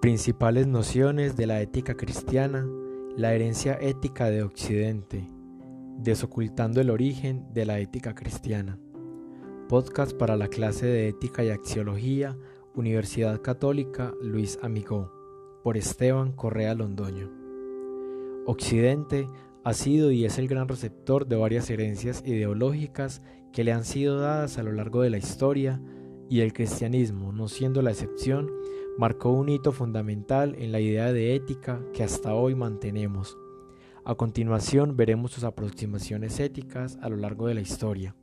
Principales 0.00 0.66
nociones 0.66 1.36
de 1.36 1.46
la 1.46 1.62
ética 1.62 1.96
cristiana, 1.96 2.68
la 3.16 3.34
herencia 3.34 3.78
ética 3.80 4.30
de 4.30 4.42
Occidente, 4.42 5.26
desocultando 5.98 6.82
el 6.82 6.90
origen 6.90 7.46
de 7.54 7.64
la 7.64 7.80
ética 7.80 8.14
cristiana. 8.14 8.78
Podcast 9.70 10.12
para 10.12 10.36
la 10.36 10.48
clase 10.48 10.86
de 10.86 11.08
ética 11.08 11.44
y 11.44 11.48
axiología, 11.48 12.36
Universidad 12.74 13.40
Católica 13.40 14.12
Luis 14.20 14.58
Amigó, 14.62 15.10
por 15.64 15.78
Esteban 15.78 16.32
Correa 16.32 16.74
Londoño. 16.74 17.30
Occidente 18.44 19.26
ha 19.64 19.72
sido 19.72 20.12
y 20.12 20.26
es 20.26 20.38
el 20.38 20.46
gran 20.46 20.68
receptor 20.68 21.26
de 21.26 21.36
varias 21.36 21.70
herencias 21.70 22.22
ideológicas 22.26 23.22
que 23.50 23.64
le 23.64 23.72
han 23.72 23.84
sido 23.84 24.20
dadas 24.20 24.58
a 24.58 24.62
lo 24.62 24.72
largo 24.72 25.00
de 25.00 25.10
la 25.10 25.18
historia 25.18 25.80
y 26.28 26.40
el 26.40 26.52
cristianismo, 26.52 27.32
no 27.32 27.48
siendo 27.48 27.80
la 27.80 27.92
excepción, 27.92 28.50
marcó 28.98 29.30
un 29.30 29.48
hito 29.48 29.72
fundamental 29.72 30.54
en 30.58 30.72
la 30.72 30.80
idea 30.80 31.12
de 31.12 31.34
ética 31.34 31.80
que 31.92 32.02
hasta 32.02 32.34
hoy 32.34 32.54
mantenemos. 32.54 33.36
A 34.04 34.14
continuación 34.14 34.96
veremos 34.96 35.32
sus 35.32 35.44
aproximaciones 35.44 36.40
éticas 36.40 36.98
a 37.02 37.08
lo 37.08 37.16
largo 37.16 37.46
de 37.46 37.54
la 37.54 37.60
historia. 37.60 38.14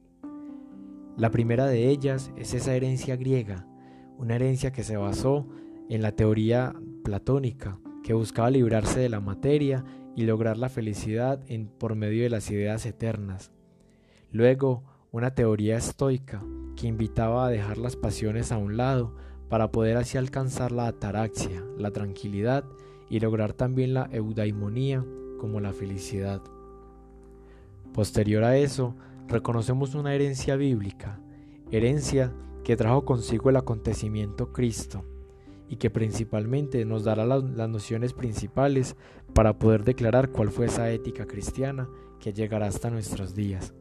La 1.16 1.30
primera 1.30 1.68
de 1.68 1.90
ellas 1.90 2.32
es 2.38 2.54
esa 2.56 2.76
herencia 2.76 3.16
griega, 3.18 3.68
una 4.18 4.36
herencia 4.36 4.72
que 4.72 4.84
se 4.84 4.98
basó 4.98 5.48
en 5.90 6.02
la 6.02 6.14
teoría 6.14 6.74
platónica, 7.04 7.80
que 8.02 8.14
buscaba 8.14 8.50
librarse 8.50 9.00
de 9.00 9.10
la 9.10 9.20
materia 9.20 9.84
y 10.16 10.24
lograr 10.24 10.58
la 10.58 10.70
felicidad 10.70 11.40
por 11.78 11.96
medio 11.96 12.24
de 12.24 12.30
las 12.30 12.50
ideas 12.50 12.86
eternas. 12.86 13.52
Luego, 14.32 14.84
una 15.12 15.36
teoría 15.36 15.78
estoica, 15.78 16.44
que 16.76 16.88
invitaba 16.88 17.46
a 17.46 17.50
dejar 17.50 17.78
las 17.78 17.96
pasiones 17.96 18.52
a 18.52 18.58
un 18.58 18.78
lado 18.78 19.16
para 19.54 19.72
poder 19.72 19.98
así 19.98 20.18
alcanzar 20.18 20.72
la 20.72 20.88
ataraxia, 20.88 21.64
la 21.78 21.92
tranquilidad 21.92 22.64
y 23.08 23.20
lograr 23.20 23.54
también 23.54 23.94
la 23.94 24.10
eudaimonía 24.12 25.06
como 25.38 25.60
la 25.60 25.74
felicidad. 25.74 26.42
Posterior 27.94 28.46
a 28.46 28.58
eso, 28.58 28.96
reconocemos 29.28 29.94
una 29.94 30.16
herencia 30.16 30.56
bíblica, 30.56 31.20
herencia 31.70 32.34
que 32.64 32.76
trajo 32.76 33.06
consigo 33.06 33.52
el 33.52 33.58
acontecimiento 33.58 34.52
Cristo 34.52 35.06
y 35.70 35.76
que 35.76 35.92
principalmente 35.92 36.84
nos 36.84 37.04
dará 37.04 37.24
las, 37.24 37.44
las, 37.44 37.70
nociones 37.70 38.12
principales 38.12 38.96
para 39.36 39.60
poder 39.60 39.84
declarar 39.84 40.32
cuál 40.32 40.50
fue 40.50 40.66
esa 40.66 40.90
ética 40.90 41.28
cristiana 41.28 41.88
que 42.20 42.34
llegará 42.34 42.66
hasta 42.66 42.90
nuestros 42.90 43.36
días. 43.36 43.76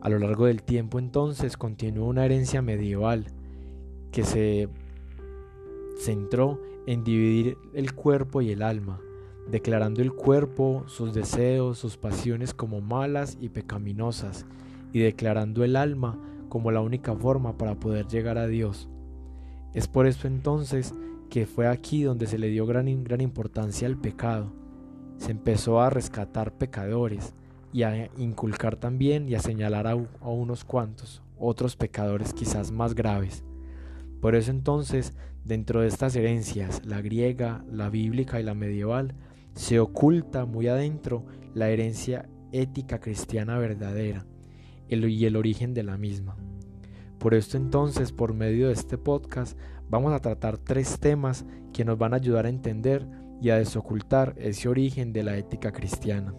A 0.00 0.08
lo 0.08 0.18
largo 0.18 0.46
del 0.46 0.62
tiempo 0.62 0.98
entonces 0.98 1.58
continuó 1.58 2.06
una 2.06 2.24
herencia 2.24 2.62
medieval 2.62 3.26
que 4.10 4.24
se 4.24 4.68
centró 5.98 6.60
en 6.86 7.04
dividir 7.04 7.58
el 7.74 7.94
cuerpo 7.94 8.40
y 8.40 8.50
el 8.50 8.62
alma, 8.62 9.00
declarando 9.50 10.02
el 10.02 10.12
cuerpo, 10.12 10.84
sus 10.86 11.12
deseos, 11.14 11.78
sus 11.78 11.96
pasiones 11.96 12.54
como 12.54 12.80
malas 12.80 13.36
y 13.40 13.48
pecaminosas, 13.48 14.46
y 14.92 15.00
declarando 15.00 15.64
el 15.64 15.76
alma 15.76 16.18
como 16.48 16.70
la 16.70 16.80
única 16.80 17.14
forma 17.14 17.58
para 17.58 17.78
poder 17.78 18.06
llegar 18.06 18.38
a 18.38 18.46
Dios. 18.46 18.88
Es 19.74 19.86
por 19.86 20.06
eso 20.06 20.26
entonces 20.26 20.94
que 21.28 21.46
fue 21.46 21.66
aquí 21.66 22.02
donde 22.02 22.26
se 22.26 22.38
le 22.38 22.48
dio 22.48 22.64
gran, 22.64 23.04
gran 23.04 23.20
importancia 23.20 23.86
al 23.86 23.98
pecado. 23.98 24.50
Se 25.18 25.30
empezó 25.30 25.80
a 25.80 25.90
rescatar 25.90 26.56
pecadores, 26.56 27.34
y 27.72 27.82
a 27.82 28.10
inculcar 28.16 28.76
también 28.76 29.28
y 29.28 29.34
a 29.34 29.40
señalar 29.40 29.86
a, 29.86 29.92
a 29.92 30.28
unos 30.28 30.64
cuantos, 30.64 31.22
otros 31.38 31.76
pecadores 31.76 32.32
quizás 32.32 32.70
más 32.70 32.94
graves. 32.94 33.44
Por 34.20 34.34
eso 34.34 34.50
entonces, 34.50 35.14
dentro 35.44 35.80
de 35.80 35.88
estas 35.88 36.16
herencias, 36.16 36.84
la 36.84 37.00
griega, 37.00 37.64
la 37.70 37.88
bíblica 37.88 38.40
y 38.40 38.42
la 38.42 38.54
medieval, 38.54 39.14
se 39.54 39.80
oculta 39.80 40.44
muy 40.44 40.68
adentro 40.68 41.24
la 41.54 41.68
herencia 41.68 42.28
ética 42.52 43.00
cristiana 43.00 43.58
verdadera 43.58 44.26
y 44.88 45.24
el 45.24 45.36
origen 45.36 45.74
de 45.74 45.82
la 45.82 45.98
misma. 45.98 46.36
Por 47.18 47.34
esto 47.34 47.56
entonces, 47.56 48.12
por 48.12 48.32
medio 48.32 48.68
de 48.68 48.74
este 48.74 48.96
podcast, 48.96 49.58
vamos 49.90 50.12
a 50.12 50.20
tratar 50.20 50.58
tres 50.58 50.98
temas 51.00 51.44
que 51.72 51.84
nos 51.84 51.98
van 51.98 52.12
a 52.12 52.16
ayudar 52.16 52.46
a 52.46 52.50
entender 52.50 53.06
y 53.40 53.50
a 53.50 53.56
desocultar 53.56 54.34
ese 54.38 54.68
origen 54.68 55.12
de 55.12 55.24
la 55.24 55.36
ética 55.36 55.72
cristiana. 55.72 56.34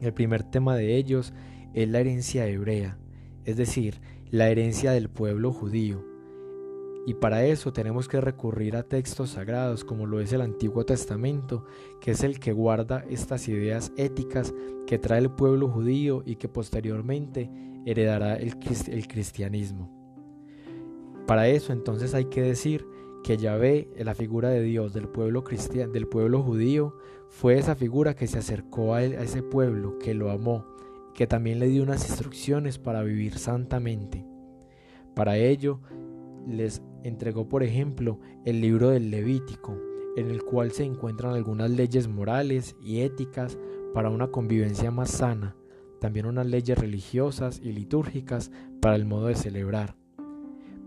El 0.00 0.12
primer 0.12 0.42
tema 0.42 0.76
de 0.76 0.96
ellos 0.96 1.32
es 1.74 1.88
la 1.88 2.00
herencia 2.00 2.46
hebrea, 2.46 2.98
es 3.44 3.56
decir, 3.56 4.00
la 4.30 4.48
herencia 4.48 4.92
del 4.92 5.08
pueblo 5.08 5.52
judío. 5.52 6.09
Y 7.10 7.14
para 7.14 7.44
eso 7.44 7.72
tenemos 7.72 8.06
que 8.06 8.20
recurrir 8.20 8.76
a 8.76 8.84
textos 8.84 9.30
sagrados 9.30 9.84
como 9.84 10.06
lo 10.06 10.20
es 10.20 10.32
el 10.32 10.42
Antiguo 10.42 10.86
Testamento, 10.86 11.64
que 12.00 12.12
es 12.12 12.22
el 12.22 12.38
que 12.38 12.52
guarda 12.52 13.04
estas 13.10 13.48
ideas 13.48 13.90
éticas 13.96 14.54
que 14.86 15.00
trae 15.00 15.18
el 15.18 15.32
pueblo 15.32 15.68
judío 15.68 16.22
y 16.24 16.36
que 16.36 16.48
posteriormente 16.48 17.50
heredará 17.84 18.36
el, 18.36 18.56
cristianismo. 19.08 19.90
Para 21.26 21.48
eso 21.48 21.72
entonces 21.72 22.14
hay 22.14 22.26
que 22.26 22.42
decir 22.42 22.86
que 23.24 23.36
Yahvé, 23.36 23.88
la 23.98 24.14
figura 24.14 24.50
de 24.50 24.62
Dios 24.62 24.92
del 24.92 25.08
pueblo 25.08 25.42
del 25.42 26.06
pueblo 26.06 26.44
judío, 26.44 26.94
fue 27.28 27.58
esa 27.58 27.74
figura 27.74 28.14
que 28.14 28.28
se 28.28 28.38
acercó 28.38 28.94
a, 28.94 28.98
a 28.98 29.02
ese 29.02 29.42
pueblo, 29.42 29.98
que 29.98 30.14
lo 30.14 30.30
amó, 30.30 30.64
que 31.16 31.26
también 31.26 31.58
le 31.58 31.66
dio 31.66 31.82
unas 31.82 32.08
instrucciones 32.08 32.78
para 32.78 33.02
vivir 33.02 33.36
santamente. 33.36 34.24
Para 35.16 35.38
ello, 35.38 35.80
les 36.46 36.80
entregó, 37.04 37.48
por 37.48 37.62
ejemplo, 37.62 38.18
el 38.44 38.60
libro 38.60 38.90
del 38.90 39.10
Levítico, 39.10 39.76
en 40.16 40.30
el 40.30 40.42
cual 40.42 40.72
se 40.72 40.84
encuentran 40.84 41.34
algunas 41.34 41.70
leyes 41.70 42.08
morales 42.08 42.76
y 42.82 43.00
éticas 43.00 43.58
para 43.94 44.10
una 44.10 44.28
convivencia 44.28 44.90
más 44.90 45.10
sana, 45.10 45.56
también 46.00 46.26
unas 46.26 46.46
leyes 46.46 46.78
religiosas 46.78 47.60
y 47.62 47.72
litúrgicas 47.72 48.50
para 48.80 48.96
el 48.96 49.04
modo 49.04 49.26
de 49.26 49.34
celebrar. 49.34 49.96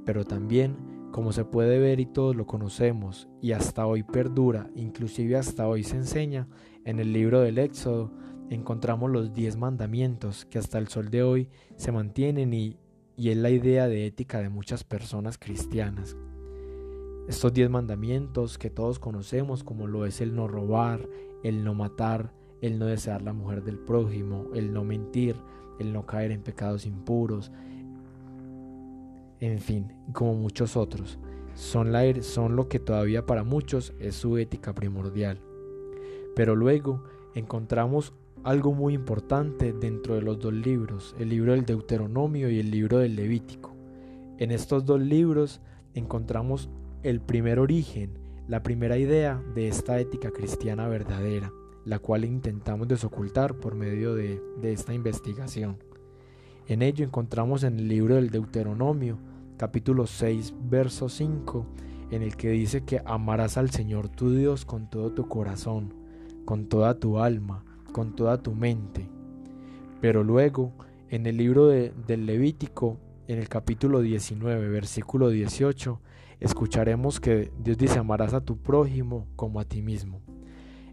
Pero 0.05 0.25
también 0.25 0.75
como 1.13 1.31
se 1.31 1.45
puede 1.45 1.77
ver 1.77 1.99
y 1.99 2.07
todos 2.07 2.35
lo 2.35 2.47
conocemos, 2.47 3.29
y 3.39 3.51
hasta 3.51 3.85
hoy 3.85 4.01
perdura, 4.01 4.71
inclusive 4.75 5.37
hasta 5.37 5.67
hoy 5.67 5.83
se 5.83 5.95
enseña, 5.95 6.47
en 6.85 6.99
el 6.99 7.13
libro 7.13 7.41
del 7.41 7.59
Éxodo 7.59 8.11
encontramos 8.49 9.11
los 9.11 9.31
diez 9.31 9.55
mandamientos 9.55 10.45
que 10.45 10.57
hasta 10.57 10.79
el 10.79 10.87
sol 10.87 11.09
de 11.09 11.23
hoy 11.23 11.49
se 11.75 11.91
mantienen 11.91 12.53
y, 12.53 12.77
y 13.15 13.29
es 13.29 13.37
la 13.37 13.49
idea 13.49 13.87
de 13.87 14.05
ética 14.05 14.41
de 14.41 14.49
muchas 14.49 14.83
personas 14.83 15.37
cristianas. 15.37 16.15
Estos 17.27 17.53
diez 17.53 17.69
mandamientos 17.69 18.57
que 18.57 18.69
todos 18.69 18.99
conocemos 18.99 19.63
como 19.63 19.87
lo 19.87 20.05
es 20.05 20.19
el 20.19 20.35
no 20.35 20.47
robar, 20.47 21.07
el 21.43 21.63
no 21.63 21.73
matar, 21.73 22.33
el 22.61 22.79
no 22.79 22.85
desear 22.85 23.21
la 23.21 23.33
mujer 23.33 23.63
del 23.63 23.77
prójimo, 23.77 24.47
el 24.53 24.73
no 24.73 24.83
mentir, 24.83 25.35
el 25.79 25.93
no 25.93 26.05
caer 26.05 26.31
en 26.31 26.41
pecados 26.41 26.85
impuros, 26.85 27.51
en 29.39 29.59
fin, 29.59 29.91
como 30.13 30.35
muchos 30.35 30.77
otros, 30.77 31.19
son, 31.53 31.91
la, 31.91 32.05
er, 32.05 32.23
son 32.23 32.55
lo 32.55 32.69
que 32.69 32.79
todavía 32.79 33.25
para 33.25 33.43
muchos 33.43 33.93
es 33.99 34.15
su 34.15 34.37
ética 34.37 34.73
primordial. 34.73 35.41
Pero 36.35 36.55
luego 36.55 37.03
encontramos 37.35 38.13
algo 38.43 38.73
muy 38.73 38.93
importante 38.93 39.71
dentro 39.71 40.15
de 40.15 40.21
los 40.21 40.39
dos 40.39 40.53
libros, 40.53 41.15
el 41.17 41.29
libro 41.29 41.53
del 41.53 41.65
Deuteronomio 41.65 42.49
y 42.49 42.59
el 42.59 42.71
libro 42.71 42.97
del 42.99 43.15
Levítico. 43.15 43.73
En 44.37 44.51
estos 44.51 44.85
dos 44.85 44.99
libros 44.99 45.61
encontramos 45.93 46.69
el 47.03 47.21
primer 47.21 47.59
origen, 47.59 48.17
la 48.47 48.61
primera 48.61 48.97
idea 48.97 49.41
de 49.55 49.69
esta 49.69 49.99
ética 49.99 50.31
cristiana 50.31 50.87
verdadera, 50.87 51.53
la 51.85 51.99
cual 51.99 52.25
intentamos 52.25 52.87
desocultar 52.87 53.55
por 53.55 53.75
medio 53.75 54.13
de, 54.13 54.41
esta 54.63 54.93
investigación. 54.93 55.77
En 56.67 56.81
ello 56.81 57.05
encontramos 57.05 57.63
en 57.63 57.79
el 57.79 57.87
libro 57.87 58.15
del 58.15 58.29
Deuteronomio 58.29 59.17
capítulo 59.57 60.05
6, 60.05 60.53
verso 60.69 61.07
5, 61.07 61.65
en 62.11 62.21
el 62.21 62.35
que 62.35 62.49
dice 62.49 62.83
que 62.83 63.01
amarás 63.05 63.57
al 63.57 63.69
Señor 63.69 64.09
tu 64.09 64.31
Dios 64.31 64.65
con 64.65 64.89
todo 64.89 65.11
tu 65.11 65.29
corazón, 65.29 65.93
con 66.43 66.67
toda 66.67 66.99
tu 66.99 67.19
alma, 67.19 67.63
con 67.93 68.13
toda 68.13 68.43
tu 68.43 68.53
mente. 68.53 69.07
Pero 70.01 70.25
luego, 70.25 70.73
en 71.07 71.25
el 71.25 71.37
libro 71.37 71.67
de, 71.67 71.93
del 72.05 72.25
Levítico, 72.25 72.99
en 73.29 73.39
el 73.39 73.47
capítulo 73.47 74.01
19, 74.01 74.67
versículo 74.67 75.29
18, 75.29 76.01
escucharemos 76.41 77.21
que 77.21 77.53
Dios 77.63 77.77
dice 77.77 77.99
amarás 77.99 78.33
a 78.33 78.41
tu 78.41 78.57
prójimo 78.57 79.27
como 79.37 79.61
a 79.61 79.65
ti 79.65 79.81
mismo. 79.81 80.21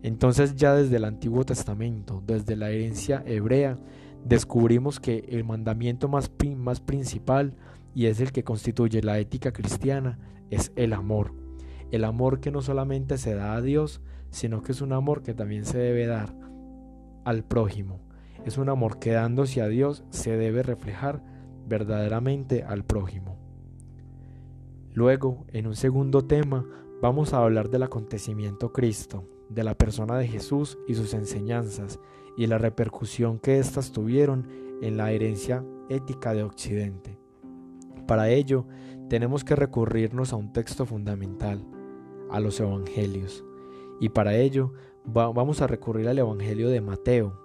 Entonces 0.02 0.54
ya 0.54 0.74
desde 0.74 0.96
el 0.96 1.04
Antiguo 1.04 1.44
Testamento, 1.44 2.22
desde 2.24 2.54
la 2.54 2.70
herencia 2.70 3.24
hebrea, 3.26 3.76
descubrimos 4.24 5.00
que 5.00 5.24
el 5.28 5.44
mandamiento 5.44 6.08
más, 6.08 6.30
más 6.56 6.80
principal 6.80 7.56
y 7.94 8.06
es 8.06 8.20
el 8.20 8.30
que 8.30 8.44
constituye 8.44 9.02
la 9.02 9.18
ética 9.18 9.52
cristiana, 9.52 10.18
es 10.50 10.72
el 10.76 10.92
amor. 10.92 11.32
El 11.90 12.04
amor 12.04 12.40
que 12.40 12.52
no 12.52 12.62
solamente 12.62 13.18
se 13.18 13.34
da 13.34 13.54
a 13.54 13.60
Dios, 13.60 14.00
sino 14.30 14.62
que 14.62 14.72
es 14.72 14.80
un 14.80 14.92
amor 14.92 15.22
que 15.22 15.34
también 15.34 15.64
se 15.64 15.78
debe 15.78 16.06
dar 16.06 16.39
al 17.24 17.44
prójimo. 17.44 18.00
Es 18.44 18.58
un 18.58 18.68
amor 18.68 18.98
que 18.98 19.12
dándose 19.12 19.60
a 19.60 19.68
Dios 19.68 20.04
se 20.10 20.36
debe 20.36 20.62
reflejar 20.62 21.22
verdaderamente 21.66 22.64
al 22.64 22.84
prójimo. 22.84 23.38
Luego, 24.92 25.44
en 25.48 25.66
un 25.66 25.76
segundo 25.76 26.24
tema, 26.26 26.66
vamos 27.00 27.32
a 27.32 27.38
hablar 27.38 27.70
del 27.70 27.84
acontecimiento 27.84 28.72
Cristo, 28.72 29.24
de 29.48 29.64
la 29.64 29.74
persona 29.74 30.16
de 30.18 30.26
Jesús 30.26 30.78
y 30.88 30.94
sus 30.94 31.14
enseñanzas 31.14 32.00
y 32.36 32.46
la 32.46 32.58
repercusión 32.58 33.38
que 33.38 33.58
éstas 33.58 33.92
tuvieron 33.92 34.48
en 34.82 34.96
la 34.96 35.12
herencia 35.12 35.64
ética 35.88 36.34
de 36.34 36.42
Occidente. 36.42 37.18
Para 38.06 38.30
ello, 38.30 38.66
tenemos 39.08 39.44
que 39.44 39.56
recurrirnos 39.56 40.32
a 40.32 40.36
un 40.36 40.52
texto 40.52 40.86
fundamental, 40.86 41.64
a 42.30 42.40
los 42.40 42.58
Evangelios. 42.60 43.44
Y 44.00 44.08
para 44.08 44.36
ello, 44.36 44.72
vamos 45.04 45.60
a 45.62 45.66
recurrir 45.66 46.08
al 46.08 46.18
Evangelio 46.18 46.68
de 46.68 46.80
Mateo, 46.80 47.38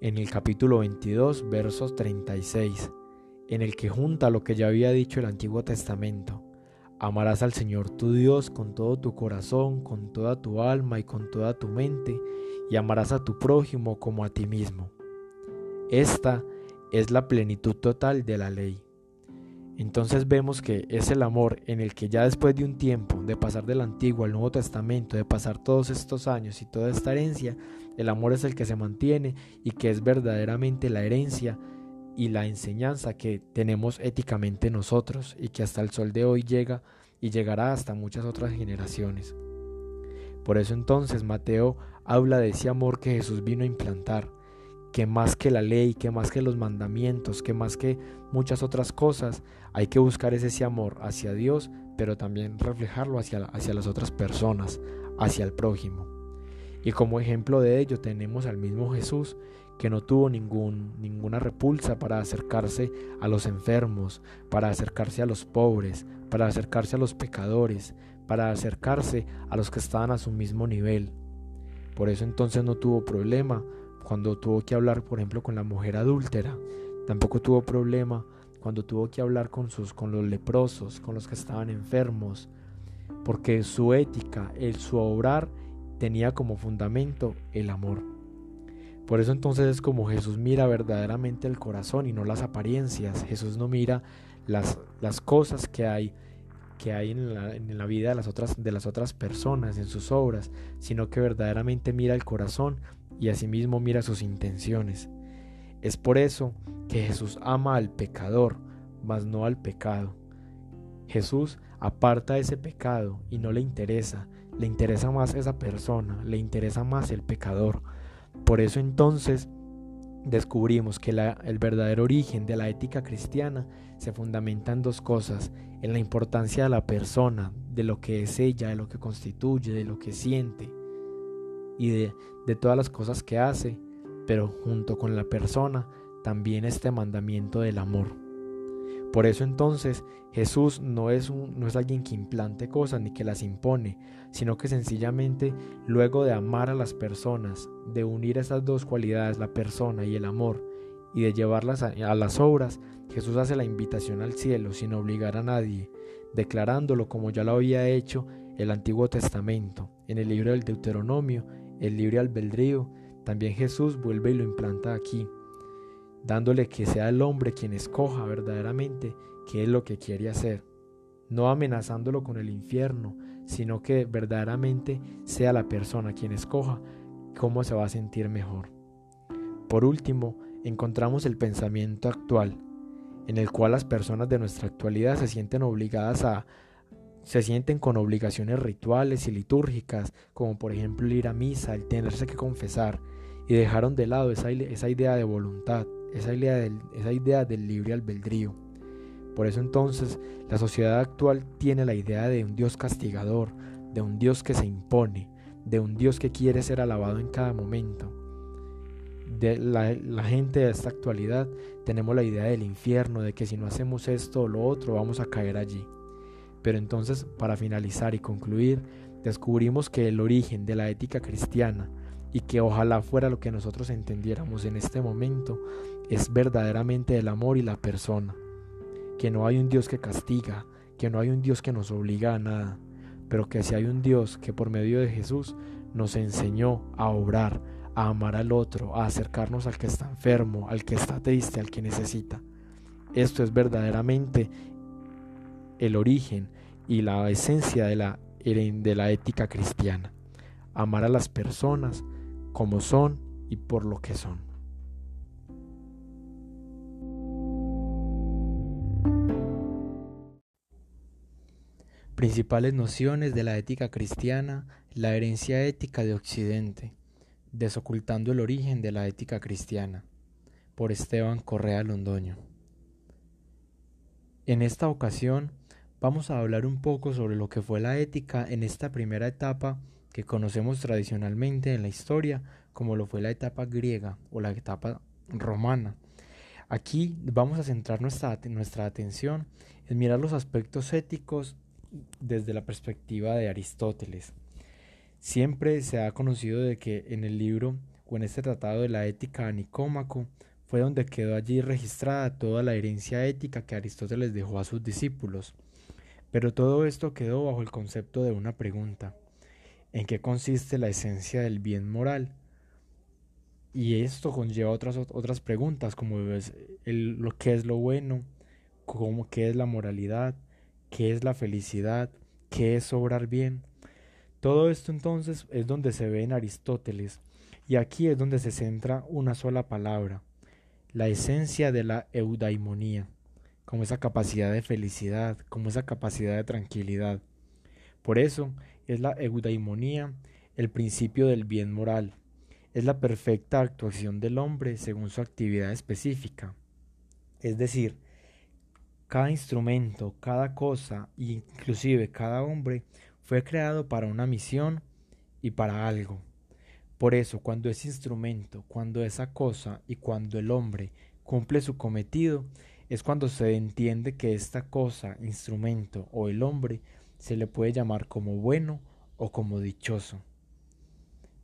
en 0.00 0.18
el 0.18 0.30
capítulo 0.30 0.78
22, 0.78 1.48
versos 1.50 1.96
36, 1.96 2.90
en 3.48 3.62
el 3.62 3.74
que 3.74 3.88
junta 3.88 4.30
lo 4.30 4.44
que 4.44 4.54
ya 4.54 4.68
había 4.68 4.92
dicho 4.92 5.20
el 5.20 5.26
Antiguo 5.26 5.64
Testamento. 5.64 6.42
Amarás 7.00 7.42
al 7.42 7.52
Señor 7.52 7.90
tu 7.90 8.12
Dios 8.12 8.50
con 8.50 8.74
todo 8.74 8.98
tu 8.98 9.14
corazón, 9.14 9.82
con 9.82 10.12
toda 10.12 10.40
tu 10.40 10.62
alma 10.62 10.98
y 10.98 11.04
con 11.04 11.30
toda 11.30 11.58
tu 11.58 11.68
mente, 11.68 12.20
y 12.70 12.76
amarás 12.76 13.12
a 13.12 13.24
tu 13.24 13.38
prójimo 13.38 13.98
como 13.98 14.24
a 14.24 14.30
ti 14.30 14.46
mismo. 14.46 14.90
Esta 15.90 16.44
es 16.92 17.10
la 17.10 17.28
plenitud 17.28 17.74
total 17.74 18.24
de 18.24 18.38
la 18.38 18.50
ley. 18.50 18.87
Entonces 19.78 20.26
vemos 20.26 20.60
que 20.60 20.86
es 20.90 21.08
el 21.12 21.22
amor 21.22 21.62
en 21.66 21.80
el 21.80 21.94
que 21.94 22.08
ya 22.08 22.24
después 22.24 22.52
de 22.56 22.64
un 22.64 22.76
tiempo 22.78 23.22
de 23.22 23.36
pasar 23.36 23.64
del 23.64 23.80
Antiguo 23.80 24.24
al 24.24 24.32
Nuevo 24.32 24.50
Testamento, 24.50 25.16
de 25.16 25.24
pasar 25.24 25.62
todos 25.62 25.88
estos 25.90 26.26
años 26.26 26.60
y 26.62 26.66
toda 26.66 26.90
esta 26.90 27.12
herencia, 27.12 27.56
el 27.96 28.08
amor 28.08 28.32
es 28.32 28.42
el 28.42 28.56
que 28.56 28.64
se 28.64 28.74
mantiene 28.74 29.36
y 29.62 29.70
que 29.70 29.90
es 29.90 30.02
verdaderamente 30.02 30.90
la 30.90 31.04
herencia 31.04 31.60
y 32.16 32.28
la 32.28 32.46
enseñanza 32.46 33.14
que 33.14 33.38
tenemos 33.38 34.00
éticamente 34.00 34.68
nosotros 34.68 35.36
y 35.38 35.50
que 35.50 35.62
hasta 35.62 35.80
el 35.80 35.90
sol 35.90 36.12
de 36.12 36.24
hoy 36.24 36.42
llega 36.42 36.82
y 37.20 37.30
llegará 37.30 37.72
hasta 37.72 37.94
muchas 37.94 38.24
otras 38.24 38.50
generaciones. 38.50 39.36
Por 40.44 40.58
eso 40.58 40.74
entonces 40.74 41.22
Mateo 41.22 41.76
habla 42.04 42.38
de 42.38 42.48
ese 42.48 42.68
amor 42.68 42.98
que 42.98 43.12
Jesús 43.12 43.44
vino 43.44 43.62
a 43.62 43.66
implantar, 43.66 44.28
que 44.98 45.06
más 45.06 45.36
que 45.36 45.52
la 45.52 45.62
ley, 45.62 45.94
que 45.94 46.10
más 46.10 46.32
que 46.32 46.42
los 46.42 46.56
mandamientos, 46.56 47.40
que 47.40 47.54
más 47.54 47.76
que 47.76 47.96
muchas 48.32 48.64
otras 48.64 48.90
cosas, 48.92 49.44
hay 49.72 49.86
que 49.86 50.00
buscar 50.00 50.34
ese 50.34 50.64
amor 50.64 50.96
hacia 51.00 51.34
Dios, 51.34 51.70
pero 51.96 52.16
también 52.16 52.58
reflejarlo 52.58 53.20
hacia, 53.20 53.38
las 53.74 53.86
otras 53.86 54.10
personas, 54.10 54.80
hacia 55.16 55.44
el 55.44 55.52
prójimo. 55.52 56.04
Y 56.82 56.90
como 56.90 57.20
ejemplo 57.20 57.60
de 57.60 57.78
ello 57.78 58.00
tenemos 58.00 58.44
al 58.46 58.56
mismo 58.56 58.90
Jesús, 58.92 59.36
que 59.78 59.88
no 59.88 60.02
tuvo 60.02 60.30
ninguna 60.30 61.38
repulsa 61.38 62.00
para 62.00 62.18
acercarse 62.18 62.90
a 63.20 63.28
los 63.28 63.46
enfermos, 63.46 64.20
para 64.50 64.68
acercarse 64.68 65.22
a 65.22 65.26
los 65.26 65.44
pobres, 65.44 66.06
para 66.28 66.48
acercarse 66.48 66.96
a 66.96 66.98
los 66.98 67.14
pecadores, 67.14 67.94
para 68.26 68.50
acercarse 68.50 69.28
a 69.48 69.56
los 69.56 69.70
que 69.70 69.78
estaban 69.78 70.10
a 70.10 70.18
su 70.18 70.32
mismo 70.32 70.66
nivel. 70.66 71.12
Por 71.94 72.08
eso 72.08 72.24
entonces 72.24 72.64
no 72.64 72.74
tuvo 72.74 73.04
problema 73.04 73.62
cuando 74.02 74.38
tuvo 74.38 74.62
que 74.62 74.74
hablar, 74.74 75.02
por 75.02 75.18
ejemplo, 75.18 75.42
con 75.42 75.54
la 75.54 75.62
mujer 75.62 75.96
adúltera, 75.96 76.56
tampoco 77.06 77.40
tuvo 77.40 77.62
problema 77.62 78.24
cuando 78.60 78.84
tuvo 78.84 79.10
que 79.10 79.20
hablar 79.20 79.50
con 79.50 79.70
sus 79.70 79.94
con 79.94 80.12
los 80.12 80.24
leprosos, 80.24 81.00
con 81.00 81.14
los 81.14 81.28
que 81.28 81.34
estaban 81.34 81.70
enfermos, 81.70 82.48
porque 83.24 83.62
su 83.62 83.94
ética, 83.94 84.52
el 84.56 84.76
su 84.76 84.98
obrar 84.98 85.48
tenía 85.98 86.32
como 86.32 86.56
fundamento 86.56 87.34
el 87.52 87.70
amor. 87.70 88.02
Por 89.06 89.20
eso 89.20 89.32
entonces 89.32 89.66
es 89.66 89.80
como 89.80 90.06
Jesús 90.06 90.36
mira 90.36 90.66
verdaderamente 90.66 91.48
el 91.48 91.58
corazón 91.58 92.06
y 92.06 92.12
no 92.12 92.24
las 92.24 92.42
apariencias. 92.42 93.24
Jesús 93.24 93.56
no 93.56 93.66
mira 93.66 94.02
las, 94.46 94.78
las 95.00 95.20
cosas 95.20 95.66
que 95.66 95.86
hay 95.86 96.12
que 96.76 96.92
hay 96.92 97.10
en 97.10 97.34
la, 97.34 97.56
en 97.56 97.76
la, 97.76 97.86
vida 97.86 98.10
de 98.10 98.14
las, 98.14 98.28
otras, 98.28 98.62
de 98.62 98.70
las 98.70 98.86
otras 98.86 99.12
personas, 99.12 99.78
en 99.78 99.86
sus 99.86 100.12
obras, 100.12 100.52
sino 100.78 101.10
que 101.10 101.20
verdaderamente 101.20 101.92
mira 101.92 102.14
el 102.14 102.24
corazón 102.24 102.76
y 103.20 103.28
asimismo 103.28 103.80
mira 103.80 104.02
sus 104.02 104.22
intenciones. 104.22 105.08
Es 105.80 105.96
por 105.96 106.18
eso 106.18 106.54
que 106.88 107.02
Jesús 107.02 107.38
ama 107.42 107.76
al 107.76 107.90
pecador, 107.90 108.58
mas 109.04 109.24
no 109.24 109.44
al 109.44 109.56
pecado. 109.60 110.16
Jesús 111.06 111.58
aparta 111.80 112.38
ese 112.38 112.56
pecado 112.56 113.20
y 113.30 113.38
no 113.38 113.52
le 113.52 113.60
interesa, 113.60 114.28
le 114.58 114.66
interesa 114.66 115.10
más 115.10 115.34
esa 115.34 115.58
persona, 115.58 116.22
le 116.24 116.36
interesa 116.36 116.84
más 116.84 117.10
el 117.10 117.22
pecador. 117.22 117.82
Por 118.44 118.60
eso 118.60 118.80
entonces 118.80 119.48
descubrimos 120.24 120.98
que 120.98 121.10
el 121.10 121.58
verdadero 121.58 122.04
origen 122.04 122.46
de 122.46 122.56
la 122.56 122.68
ética 122.68 123.02
cristiana 123.02 123.66
se 123.98 124.12
fundamenta 124.12 124.72
en 124.72 124.82
dos 124.82 125.00
cosas, 125.00 125.52
en 125.80 125.92
la 125.92 125.98
importancia 125.98 126.64
de 126.64 126.70
la 126.70 126.86
persona, 126.86 127.52
de 127.72 127.84
lo 127.84 128.00
que 128.00 128.22
es 128.22 128.38
ella, 128.40 128.68
de 128.68 128.76
lo 128.76 128.88
que 128.88 128.98
constituye, 128.98 129.72
de 129.72 129.84
lo 129.84 129.98
que 129.98 130.12
siente 130.12 130.77
y 131.78 131.90
de, 131.90 132.14
de 132.46 132.56
todas 132.56 132.76
las 132.76 132.90
cosas 132.90 133.22
que 133.22 133.38
hace, 133.38 133.78
pero 134.26 134.48
junto 134.64 134.98
con 134.98 135.16
la 135.16 135.24
persona 135.24 135.88
también 136.22 136.64
este 136.64 136.90
mandamiento 136.90 137.60
del 137.60 137.78
amor. 137.78 138.08
Por 139.12 139.26
eso 139.26 139.44
entonces 139.44 140.04
Jesús 140.32 140.80
no 140.80 141.10
es, 141.10 141.30
un, 141.30 141.58
no 141.58 141.66
es 141.66 141.76
alguien 141.76 142.02
que 142.02 142.14
implante 142.14 142.68
cosas 142.68 143.00
ni 143.00 143.12
que 143.12 143.24
las 143.24 143.42
impone, 143.42 143.98
sino 144.30 144.58
que 144.58 144.68
sencillamente 144.68 145.54
luego 145.86 146.24
de 146.24 146.32
amar 146.32 146.68
a 146.68 146.74
las 146.74 146.92
personas, 146.92 147.68
de 147.92 148.04
unir 148.04 148.36
esas 148.36 148.64
dos 148.64 148.84
cualidades, 148.84 149.38
la 149.38 149.54
persona 149.54 150.04
y 150.04 150.16
el 150.16 150.26
amor, 150.26 150.62
y 151.14 151.22
de 151.22 151.32
llevarlas 151.32 151.82
a, 151.82 151.88
a 151.88 152.14
las 152.14 152.38
obras, 152.38 152.80
Jesús 153.10 153.36
hace 153.36 153.56
la 153.56 153.64
invitación 153.64 154.20
al 154.20 154.34
cielo 154.34 154.74
sin 154.74 154.92
obligar 154.92 155.38
a 155.38 155.42
nadie, 155.42 155.90
declarándolo 156.34 157.08
como 157.08 157.30
ya 157.30 157.44
lo 157.44 157.52
había 157.52 157.88
hecho 157.88 158.26
el 158.58 158.70
Antiguo 158.70 159.08
Testamento, 159.08 159.88
en 160.08 160.18
el 160.18 160.28
libro 160.28 160.50
del 160.50 160.64
Deuteronomio 160.64 161.46
el 161.80 161.96
libre 161.96 162.18
albedrío, 162.18 162.88
también 163.24 163.54
Jesús 163.54 164.00
vuelve 164.00 164.30
y 164.30 164.34
lo 164.34 164.44
implanta 164.44 164.94
aquí, 164.94 165.28
dándole 166.24 166.68
que 166.68 166.86
sea 166.86 167.08
el 167.08 167.22
hombre 167.22 167.52
quien 167.52 167.72
escoja 167.72 168.24
verdaderamente 168.24 169.14
qué 169.50 169.62
es 169.62 169.68
lo 169.68 169.84
que 169.84 169.98
quiere 169.98 170.28
hacer, 170.28 170.64
no 171.28 171.48
amenazándolo 171.50 172.22
con 172.22 172.36
el 172.36 172.50
infierno, 172.50 173.16
sino 173.44 173.82
que 173.82 174.04
verdaderamente 174.04 175.00
sea 175.24 175.52
la 175.52 175.68
persona 175.68 176.12
quien 176.12 176.32
escoja 176.32 176.80
cómo 177.36 177.64
se 177.64 177.74
va 177.74 177.84
a 177.84 177.88
sentir 177.88 178.28
mejor. 178.28 178.70
Por 179.68 179.84
último, 179.84 180.38
encontramos 180.64 181.24
el 181.26 181.36
pensamiento 181.36 182.08
actual, 182.08 182.58
en 183.26 183.36
el 183.36 183.50
cual 183.50 183.72
las 183.72 183.84
personas 183.84 184.28
de 184.28 184.38
nuestra 184.38 184.68
actualidad 184.68 185.16
se 185.16 185.28
sienten 185.28 185.62
obligadas 185.62 186.24
a 186.24 186.46
se 187.28 187.42
sienten 187.42 187.78
con 187.78 187.98
obligaciones 187.98 188.58
rituales 188.58 189.28
y 189.28 189.32
litúrgicas, 189.32 190.14
como 190.32 190.58
por 190.58 190.72
ejemplo 190.72 191.06
ir 191.08 191.28
a 191.28 191.34
misa, 191.34 191.74
el 191.74 191.86
tenerse 191.86 192.26
que 192.26 192.36
confesar, 192.36 193.00
y 193.46 193.52
dejaron 193.52 193.94
de 193.94 194.06
lado 194.06 194.30
esa, 194.30 194.50
esa 194.50 194.88
idea 194.88 195.14
de 195.14 195.24
voluntad, 195.24 195.86
esa 196.14 196.32
idea, 196.32 196.56
del, 196.56 196.78
esa 196.94 197.12
idea 197.12 197.44
del 197.44 197.68
libre 197.68 197.92
albedrío. 197.92 198.54
Por 199.36 199.46
eso 199.46 199.60
entonces 199.60 200.18
la 200.48 200.56
sociedad 200.56 201.00
actual 201.00 201.44
tiene 201.58 201.84
la 201.84 201.92
idea 201.92 202.28
de 202.28 202.46
un 202.46 202.56
Dios 202.56 202.78
castigador, 202.78 203.50
de 203.92 204.00
un 204.00 204.18
Dios 204.18 204.42
que 204.42 204.54
se 204.54 204.64
impone, 204.64 205.28
de 205.66 205.80
un 205.80 205.96
Dios 205.96 206.18
que 206.18 206.32
quiere 206.32 206.62
ser 206.62 206.80
alabado 206.80 207.18
en 207.18 207.28
cada 207.28 207.52
momento. 207.52 208.10
De 209.38 209.58
la, 209.58 209.92
la, 209.92 210.24
gente 210.24 210.60
de 210.60 210.70
esta 210.70 210.88
actualidad 210.88 211.46
tenemos 211.84 212.16
la 212.16 212.22
idea 212.22 212.44
del 212.44 212.62
infierno, 212.62 213.20
de 213.20 213.34
que 213.34 213.44
si 213.44 213.58
no 213.58 213.66
hacemos 213.66 214.08
esto 214.08 214.44
o 214.44 214.48
lo 214.48 214.62
otro 214.64 214.94
vamos 214.94 215.20
a 215.20 215.26
caer 215.26 215.58
allí. 215.58 215.84
Pero 216.62 216.78
entonces, 216.78 217.26
para 217.38 217.56
finalizar 217.56 218.14
y 218.14 218.18
concluir, 218.18 218.82
descubrimos 219.24 219.90
que 219.90 220.08
el 220.08 220.20
origen 220.20 220.66
de 220.66 220.76
la 220.76 220.88
ética 220.90 221.20
cristiana, 221.20 221.90
y 222.32 222.40
que 222.40 222.60
ojalá 222.60 223.02
fuera 223.02 223.30
lo 223.30 223.40
que 223.40 223.50
nosotros 223.50 223.90
entendiéramos 223.90 224.64
en 224.64 224.76
este 224.76 225.00
momento, 225.00 225.58
es 226.10 226.32
verdaderamente 226.32 227.16
el 227.18 227.28
amor 227.28 227.56
y 227.56 227.62
la 227.62 227.76
persona. 227.76 228.34
Que 229.18 229.30
no 229.30 229.46
hay 229.46 229.58
un 229.58 229.68
Dios 229.68 229.88
que 229.88 229.98
castiga, 229.98 230.66
que 230.98 231.10
no 231.10 231.20
hay 231.20 231.30
un 231.30 231.42
Dios 231.42 231.62
que 231.62 231.72
nos 231.72 231.90
obliga 231.90 232.34
a 232.34 232.38
nada, 232.38 232.78
pero 233.28 233.48
que 233.48 233.62
si 233.62 233.74
hay 233.74 233.84
un 233.84 234.02
Dios 234.02 234.38
que 234.38 234.52
por 234.52 234.70
medio 234.70 235.00
de 235.00 235.08
Jesús 235.08 235.56
nos 235.94 236.16
enseñó 236.16 236.82
a 236.96 237.08
obrar, 237.08 237.60
a 237.94 238.08
amar 238.08 238.36
al 238.36 238.52
otro, 238.52 238.94
a 238.94 239.06
acercarnos 239.06 239.66
al 239.66 239.78
que 239.78 239.86
está 239.86 240.08
enfermo, 240.08 240.68
al 240.68 240.84
que 240.84 240.94
está 240.94 241.20
triste, 241.20 241.60
al 241.60 241.70
que 241.70 241.82
necesita. 241.82 242.40
Esto 243.14 243.42
es 243.42 243.52
verdaderamente 243.52 244.50
el 245.78 245.96
origen 245.96 246.48
y 246.86 247.02
la 247.02 247.28
esencia 247.30 247.86
de 247.86 247.96
la, 247.96 248.18
de 248.44 248.94
la 248.94 249.10
ética 249.10 249.48
cristiana. 249.48 250.12
Amar 250.74 251.04
a 251.04 251.08
las 251.08 251.28
personas 251.28 252.04
como 252.52 252.80
son 252.80 253.20
y 253.50 253.56
por 253.56 253.84
lo 253.84 254.00
que 254.00 254.14
son. 254.14 254.48
Principales 262.14 262.74
nociones 262.74 263.32
de 263.32 263.44
la 263.44 263.56
ética 263.56 263.92
cristiana, 263.92 264.66
la 264.92 265.14
herencia 265.14 265.64
ética 265.64 266.02
de 266.02 266.14
Occidente, 266.14 266.92
desocultando 267.52 268.32
el 268.32 268.40
origen 268.40 268.82
de 268.82 268.90
la 268.90 269.06
ética 269.06 269.38
cristiana, 269.38 270.04
por 270.74 270.90
Esteban 270.90 271.38
Correa 271.38 271.84
Londoño. 271.84 272.36
En 274.46 274.62
esta 274.62 274.88
ocasión 274.88 275.52
vamos 276.00 276.30
a 276.30 276.38
hablar 276.38 276.66
un 276.66 276.80
poco 276.80 277.12
sobre 277.12 277.36
lo 277.36 277.48
que 277.48 277.62
fue 277.62 277.80
la 277.80 277.98
ética 277.98 278.46
en 278.48 278.62
esta 278.62 278.92
primera 278.92 279.26
etapa 279.26 279.78
que 280.12 280.24
conocemos 280.24 280.80
tradicionalmente 280.80 281.74
en 281.74 281.82
la 281.82 281.88
historia 281.88 282.42
como 282.72 282.96
lo 282.96 283.06
fue 283.06 283.20
la 283.20 283.30
etapa 283.30 283.66
griega 283.66 284.18
o 284.30 284.40
la 284.40 284.50
etapa 284.50 285.00
romana. 285.28 285.96
Aquí 286.68 287.16
vamos 287.22 287.58
a 287.58 287.64
centrar 287.64 288.00
nuestra, 288.00 288.38
nuestra 288.48 288.86
atención 288.86 289.46
en 289.88 289.98
mirar 289.98 290.20
los 290.20 290.32
aspectos 290.32 290.92
éticos 290.92 291.56
desde 292.20 292.54
la 292.54 292.64
perspectiva 292.64 293.34
de 293.34 293.48
Aristóteles. 293.48 294.32
Siempre 295.18 295.82
se 295.82 296.00
ha 296.00 296.12
conocido 296.12 296.60
de 296.60 296.78
que 296.78 297.06
en 297.08 297.24
el 297.24 297.38
libro 297.38 297.76
o 298.06 298.16
en 298.16 298.22
este 298.22 298.42
tratado 298.42 298.82
de 298.82 298.88
la 298.88 299.06
ética 299.06 299.48
a 299.48 299.52
Nicómaco 299.52 300.26
fue 300.66 300.80
donde 300.80 301.06
quedó 301.06 301.34
allí 301.34 301.60
registrada 301.60 302.38
toda 302.38 302.62
la 302.62 302.74
herencia 302.74 303.26
ética 303.26 303.62
que 303.62 303.74
Aristóteles 303.74 304.34
dejó 304.34 304.58
a 304.58 304.64
sus 304.64 304.82
discípulos. 304.82 305.54
Pero 306.30 306.52
todo 306.52 306.86
esto 306.86 307.14
quedó 307.14 307.44
bajo 307.44 307.62
el 307.62 307.70
concepto 307.70 308.22
de 308.22 308.32
una 308.32 308.56
pregunta. 308.56 309.16
¿En 309.92 310.04
qué 310.04 310.20
consiste 310.20 310.76
la 310.76 310.88
esencia 310.88 311.40
del 311.40 311.58
bien 311.58 311.90
moral? 311.90 312.34
Y 313.72 314.02
esto 314.02 314.32
conlleva 314.32 314.70
otras, 314.70 314.96
otras 314.96 315.40
preguntas, 315.40 315.94
como 315.94 316.20
es 316.32 316.52
lo 316.84 317.30
que 317.36 317.54
es 317.54 317.64
lo 317.64 317.76
bueno, 317.76 318.22
cómo, 318.84 319.28
qué 319.28 319.48
es 319.48 319.56
la 319.56 319.66
moralidad, 319.66 320.34
qué 320.90 321.12
es 321.12 321.24
la 321.24 321.34
felicidad, 321.34 322.10
qué 322.50 322.76
es 322.76 322.92
obrar 322.92 323.26
bien. 323.26 323.62
Todo 324.40 324.70
esto 324.70 324.92
entonces 324.92 325.46
es 325.50 325.66
donde 325.66 325.92
se 325.92 326.08
ve 326.08 326.22
en 326.22 326.32
Aristóteles, 326.32 327.20
y 327.66 327.76
aquí 327.76 328.08
es 328.08 328.16
donde 328.16 328.38
se 328.38 328.50
centra 328.50 329.04
una 329.08 329.34
sola 329.34 329.68
palabra, 329.68 330.22
la 330.92 331.08
esencia 331.08 331.70
de 331.70 331.84
la 331.84 332.06
eudaimonía, 332.12 333.08
como 333.68 333.82
esa 333.82 333.98
capacidad 333.98 334.50
de 334.50 334.62
felicidad, 334.62 335.36
como 335.50 335.68
esa 335.68 335.84
capacidad 335.84 336.34
de 336.34 336.42
tranquilidad. 336.42 337.20
Por 338.00 338.18
eso 338.18 338.50
es 338.86 338.98
la 338.98 339.12
eudaimonía 339.18 340.14
el 340.56 340.70
principio 340.70 341.26
del 341.26 341.44
bien 341.44 341.70
moral, 341.70 342.14
es 342.72 342.86
la 342.86 342.98
perfecta 342.98 343.60
actuación 343.60 344.20
del 344.20 344.38
hombre 344.38 344.78
según 344.78 345.10
su 345.10 345.20
actividad 345.20 345.70
específica. 345.70 346.54
Es 347.40 347.58
decir, 347.58 347.98
cada 349.06 349.30
instrumento, 349.30 350.14
cada 350.18 350.54
cosa, 350.54 351.10
inclusive 351.18 352.10
cada 352.10 352.42
hombre, 352.42 352.84
fue 353.20 353.44
creado 353.44 353.86
para 353.86 354.06
una 354.06 354.26
misión 354.26 354.80
y 355.42 355.50
para 355.50 355.86
algo. 355.86 356.22
Por 356.96 357.14
eso, 357.14 357.40
cuando 357.40 357.68
ese 357.68 357.88
instrumento, 357.88 358.64
cuando 358.66 359.04
esa 359.04 359.34
cosa 359.34 359.82
y 359.86 359.96
cuando 359.96 360.38
el 360.38 360.50
hombre 360.50 360.90
cumple 361.22 361.60
su 361.60 361.76
cometido, 361.76 362.46
es 362.88 363.02
cuando 363.02 363.28
se 363.28 363.54
entiende 363.54 364.16
que 364.16 364.34
esta 364.34 364.62
cosa, 364.62 365.16
instrumento 365.20 366.08
o 366.10 366.28
el 366.28 366.42
hombre 366.42 366.80
se 367.18 367.36
le 367.36 367.46
puede 367.46 367.72
llamar 367.72 368.06
como 368.08 368.36
bueno 368.36 368.80
o 369.16 369.30
como 369.30 369.60
dichoso. 369.60 370.22